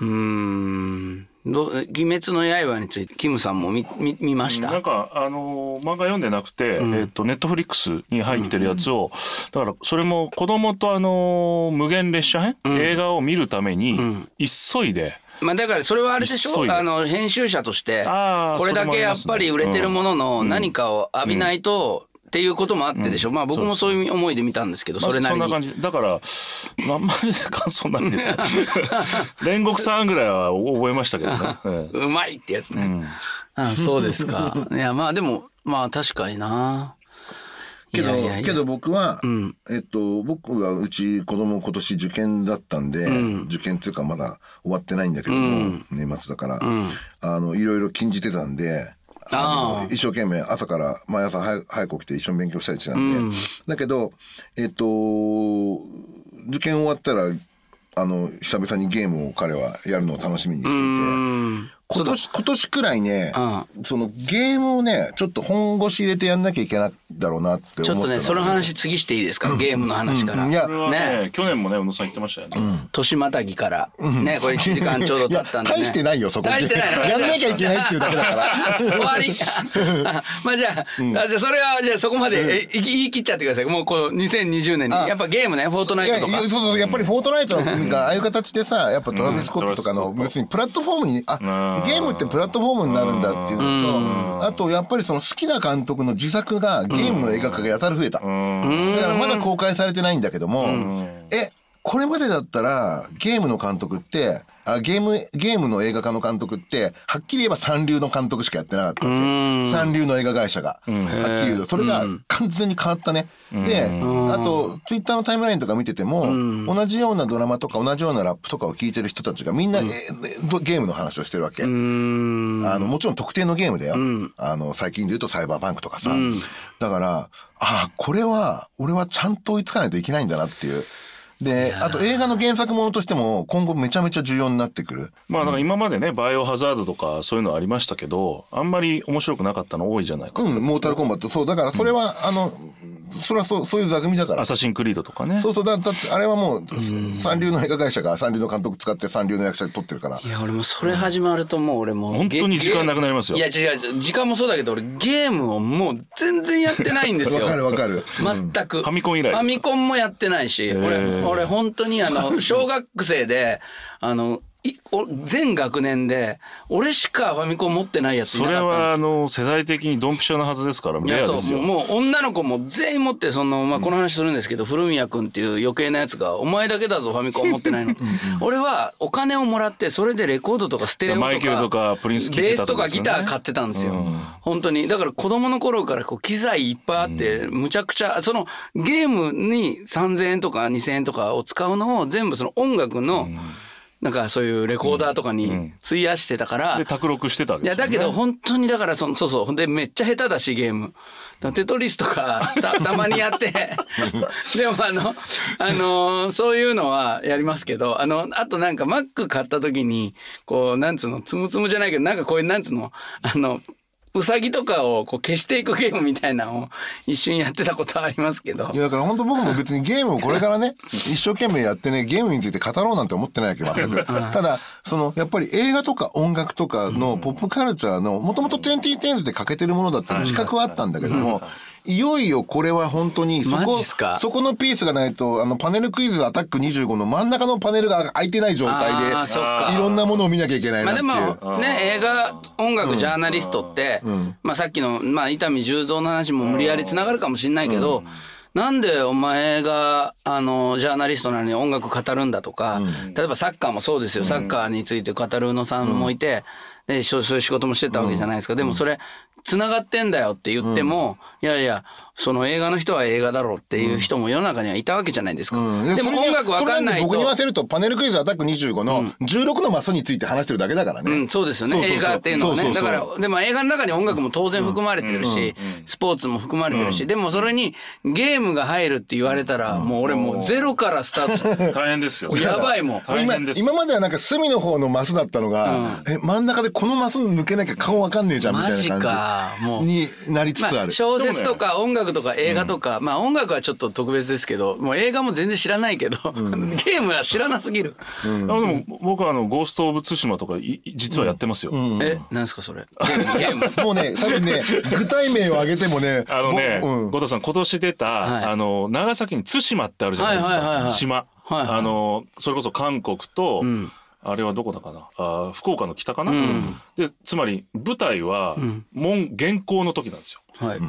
[0.01, 1.27] うーん。
[1.47, 4.71] ど鬼滅の刃について、キムさんも見、見、見ました？
[4.71, 9.11] なんかあのー漫画読んでなくて、えっとネットフリックスに入ってるやつを、
[9.51, 13.99] だからそれも子供とあのー無限列車編、映画を見るために
[14.39, 16.71] 急いで、まあだからそれはあれでしょ？
[16.71, 25.41] あの、編集者としてこれだけやっぱり売れてるものの何かを浴びないと、っていうこともあってでしょ、まあ僕もそういう思いで見たんですけど、まあそれなりに。
[25.41, 25.83] そんな感じ。
[25.83, 28.37] だからあんまり感想ないんですよ。
[29.43, 31.99] 煉獄さんぐらいは覚えましたけどね、ええ。
[31.99, 33.05] うまいってやつね。
[33.57, 34.57] あそうですか。
[34.71, 36.95] いや、まあでも、まあ確かにな。
[37.93, 38.45] けどいやいやいや。
[38.45, 39.21] けど僕は、
[39.69, 43.07] えっと、僕はうち子供今年受験だったんで、
[43.47, 46.61] 受験っていうかまだ終わってないんだけども、年末だから、
[47.23, 48.95] あの、いろいろ禁じてたんで、
[49.91, 54.13] 一生懸命朝から毎朝早早く起きて一緒に勉強したりしてたんで、だけど
[54.57, 54.85] えっと
[56.49, 57.25] 受験終わったら
[57.97, 60.73] あの久々にゲームを彼はやるのを楽しみにしてい
[61.69, 61.80] て。
[61.93, 63.33] 今年、今年くらいね、
[63.83, 70.47] そのゲームをね、ちょっと本腰入れてやんなきゃいけないだろうなって思ってちょっとね、その話次していいですか、ゲームの話から。
[70.47, 70.63] いや。
[70.63, 73.91] これはね去年もね宇野さん言ってましたよね、年またぎから。
[73.99, 75.77] ね、これ1時間ちょうどいや経ったんで、ね。
[75.79, 77.05] 大してないよそこ大してないの？
[77.07, 78.79] やんなきゃいけないっていうだけだから。
[78.79, 79.33] 終わり？
[80.07, 83.65] あ まあじゃあ,、あじゃあそれはじゃあそこまで、え言い言い切っちゃってください。
[83.65, 85.09] もうこの2020年にあ。
[85.09, 86.29] やっぱゲームねフォートナイトとか。
[86.29, 87.57] いやいやそうそうやっぱりフォートナイト
[87.89, 90.23] がああいう形でさやっぱトラビス・スコットとかのうん。
[90.23, 98.19] 別にプラットフォームにあんゲームってプラットフォームになるんだっていうのとあとやっぱりその好きな監督の自作がゲームの映画化がやたら増えた。
[98.21, 100.67] だからまだ公開されてないんだけども
[101.31, 101.51] え
[101.83, 109.71] これまでだったらゲームの監督ってあゲームゲームの映画化の監督ってはっきり言えば三流の監督しかやってなかったわけ？
[109.73, 111.69] 三流の映画会社がはっきり言うと。
[111.69, 113.29] それが完全に変わったね。
[113.51, 116.27] であとツイッターのタイムラインとか見てても
[116.67, 121.63] 同じようなドラマとか同じようなラップとかを聞いてる人たちがみんなえーゲームの話をしてるわけ。
[121.63, 123.95] あのもちろん特定のゲームだよ。
[124.37, 126.11] あの最近で言うとサイバーパンクとかさ。
[126.79, 130.85] だからあこれは俺はちゃんと追いつかないといけないんだなっていう。
[131.41, 135.13] で、あと映画の原作ものとしても今後めちゃめちゃ重要になってくる。
[135.29, 141.29] まあだから今までねバイオハザードとかそういうのありましたけどあんまり面白くなかったの多いじゃないか、うん、モータルコンバット。
[141.29, 142.53] そう、だからそれは、あの、
[143.15, 144.43] それはそう、そういう座組だから。
[144.43, 144.45] ア。
[144.45, 145.39] サシンクリードとかね。
[145.41, 146.65] そうそう、だだってあれはもう、
[147.19, 150.21] 三流の映画会社が三流の監督使って三流の役者で撮ってるから。
[150.23, 153.39] いや俺もそれ始まるともう俺もう本当に時間なくなりますよ。
[153.39, 157.45] いや違う違う時間もそうだけど俺ゲームをもう全然やってないんですよ。
[157.45, 158.05] わかるわかる。
[158.19, 158.83] 全く。
[158.83, 159.39] ファミコン以来ですか？
[159.41, 163.61] ファミコンもやってないし俺俺本当にあの 小学生で
[164.01, 164.41] あの
[165.23, 166.39] 全学年で
[166.69, 171.59] 俺しかファミコン持ってないやついそれなかったんですはあの世代的にドンピシャなはずですからレアですよ。
[171.59, 177.95] もうもう女の子も全員持ってその、まあ、この話するんですけど、古宮君っていう余計なやつが「お前だけだぞファミコン持ってないの」
[178.43, 184.05] 俺はお金をもらってそれでレコードとかステレオとかマイケルとかプリンス聴いベースとかギター買ってたんですよ、
[184.41, 184.89] 本当に。
[184.89, 193.29] だから子供の頃からこう機材いっぱいあって、むちゃくちゃそのゲームに3,000円とか2,000円とかを使うのを全部その音楽の、
[194.01, 199.45] なんかそういうレコーダーとかに費やしてたから、で卓録してたわけいやですよ、ね、だけど本当にだからそのそうそう。
[199.45, 200.95] ほんでめっちゃ下手だしゲーム。
[201.55, 203.51] テトリスとかた たまにやって。
[203.51, 205.15] でもあの
[205.59, 212.93] あのーそういうのはやりますけどあのあとなんかマック買った時にこうなんつうのつむつむじゃないけどなんかこういうなんつうの
[213.23, 213.61] あの
[214.13, 216.69] うさぎとかをこう消していくゲームみたいなのを
[217.07, 218.71] 一瞬やってたことはありますけど。
[218.75, 224.05] いやだから本当僕も別にゲームをこれからね一生懸命やってねゲームについて語ろうなんて思ってないわけ全く。
[224.05, 231.41] ただそのやっぱり映画とか音楽とかのポップカルチャーのもともと 2010s で欠けてるものだったの自覚はあったんだけども
[231.87, 241.51] いよいよこれは本当にそマこそこのピースがないとあのパネルクイズアタック25の真ん中のパネルが空いてない状態でいろんなものを見なきゃいけないなまあっていう。
[241.51, 244.03] でもね映画音楽ジャーナリストって、
[244.43, 248.03] まあさっきの、まあ、伊丹十三の話も無理やりつながるかもしれないけど、
[248.55, 252.83] なんでお前があのジャーナリストなのに音楽語るんだとか、
[253.15, 256.43] 例えばサッカーもそうですよ、サッカーについて語る宇野さんもいて、
[256.87, 258.99] でそうそういう仕事もしてたわけじゃないですか、でもそれ
[259.45, 261.85] つながってんだよって言っても、いやいや
[262.15, 265.97] その映画の人は映画だろうっていう人も世の中にはいたわけじゃないですか、うん。
[265.97, 267.07] でも音楽わかんないと。
[267.07, 271.13] 僕に言わせるとパネルクイズアタック25の16のマスについて話してるだけだからね。
[271.13, 271.75] うん、そうですよね。
[271.75, 271.99] そうそうそう。
[271.99, 272.63] 映画っていうのはね。
[272.63, 272.93] そうそうそう。
[272.93, 275.55] だからでも映画の中に音楽も当然含まれてるし、
[275.87, 281.73] スポーツも含まれてるし、でもそれにゲームが入るって言われたら、もう俺もうゼロからスタート。
[281.73, 282.37] 大変ですよ。
[282.37, 283.01] やばいもん。
[283.01, 289.57] 今大変です今まではなんか隅の方のマスだったのが、え真ん中でこのマス抜けなきゃ顔わかんねえじゃんみたいマジなか。
[289.61, 289.81] もう。
[289.81, 289.95] 感じ
[290.27, 290.93] になりつつあまあ、る。
[290.93, 301.73] 小説とか音楽とか映画とか、まあ音楽はちょっと特別ですけどもう映画も全然知らないけど、ゲームは知らなすぎる、あでも僕はあの「ゴースト・オブ・ツシマ」とかい実はやってますよ、
[302.03, 302.87] えなんですかそれ？
[303.07, 303.39] ゲーム。
[303.39, 303.85] ゲーム。
[303.85, 304.63] もうね多分ね
[304.99, 307.11] 具体名を挙げてもねあのね、ぼうん。
[307.11, 308.45] 後藤さん今年出た、はい。
[308.45, 310.93] あの長崎に対馬ってあるじゃないですか、はいはいはいはい。
[310.93, 311.69] 島、はいはい。
[311.79, 313.63] あのそれこそ韓国と、
[314.23, 315.09] あれはどこだかな？
[315.17, 316.33] あ福岡の北かな、
[316.97, 318.57] でつまり舞台は、
[318.93, 320.41] 門現行の時なんですよ。
[320.57, 320.81] はい、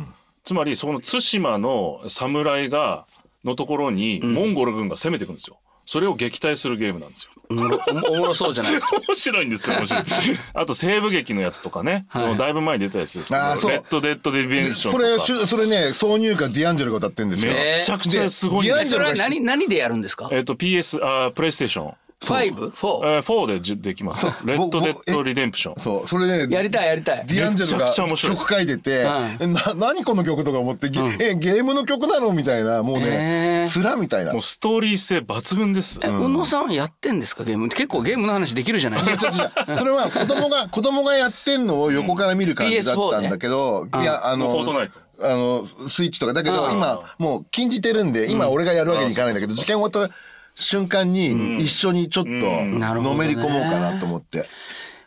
[0.44, 3.06] つまりそこの対馬の侍が
[3.44, 5.58] のところに、モンゴル軍が攻めてくるんですよ。
[5.86, 7.32] それを撃退するゲームなんですよ。
[7.50, 7.80] おもろ
[8.12, 8.96] おもろそうじゃないですか。
[9.08, 10.04] 面白いんですよ面白い。
[10.54, 12.38] あと西部劇のやつとかね、はい。
[12.38, 13.72] だいぶ前に出たやつですけどあーそう。
[13.72, 17.52] レッド・デッド・リデンプションそれそれね挿入歌ディアンジェロが歌ってるんですよ。
[17.54, 20.30] めちゃくちゃすごいんでですよそれは何何でやるんですか？
[20.32, 23.16] えっ、と PS あープレイステーション 5?4?
[23.16, 24.28] えー、4でじゅできます。
[24.46, 25.82] レッド・デッド・リデンプション。
[25.82, 26.08] そう。
[26.08, 27.26] それねやりたいやりたい。
[27.26, 32.32] ディアンジェロめちゃくちゃ面白いが曲書いてて、な何この曲とか思って、ゲえゲームの曲なの？
[32.32, 32.84] みたいな。
[32.84, 34.34] もうへねー面みたいな。
[34.34, 36.00] もうストーリー性抜群です。
[36.04, 37.44] え宇野さんはやってんですか？
[37.44, 37.70] ゲーム。
[37.70, 39.04] 結構ゲームの話できるじゃない？
[39.04, 39.34] ですか
[39.78, 45.00] それは子供が 子供がやってんのを横から見る感じだったんだけど、いやあのフォートナイト。
[45.24, 46.34] あのスイッチとか。
[46.34, 46.72] だけどうん。
[46.74, 50.14] 今もう禁じてるんで今俺がやるわけにいかないんだけど時間終わった
[50.62, 54.46] 瞬間に一緒にちょっとのめり込もうかなと思って。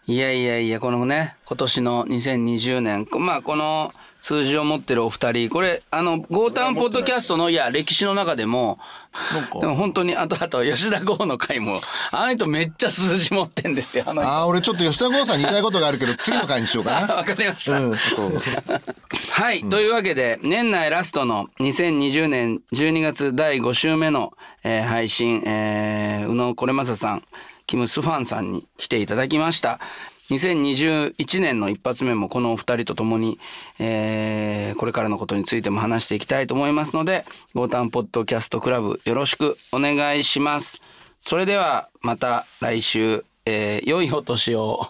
[0.07, 3.91] いやいやいやこのね今年の2020年こまあこの
[4.25, 5.51] 数字を持ってるお二人。
[5.51, 8.79] これあのゴータンポッドキャストのいや歴史の中でも
[9.61, 17.13] でも本当にあとあと吉田剛の回もあの人めっちゃ数字持ってんですよあああ俺ちょっと吉田剛さんに言いたいことがあるけど次の回にしようかな。
[17.17, 17.99] わかりました、うん。
[19.33, 27.23] はい、というわけで年内ラストの2020年12月第5週目の、えー配信、えー宇野これまささん
[27.67, 29.81] キム・スファンさんに来ていただきました
[30.31, 33.39] 2021年の一発目もこのお二人と共に、
[33.79, 40.81] えーこれからのことについても話していきたいと思いますのでゴータンポッドキャストクラブよろしくお願いします。
[41.23, 44.89] それではまた来週、えー良いお年を。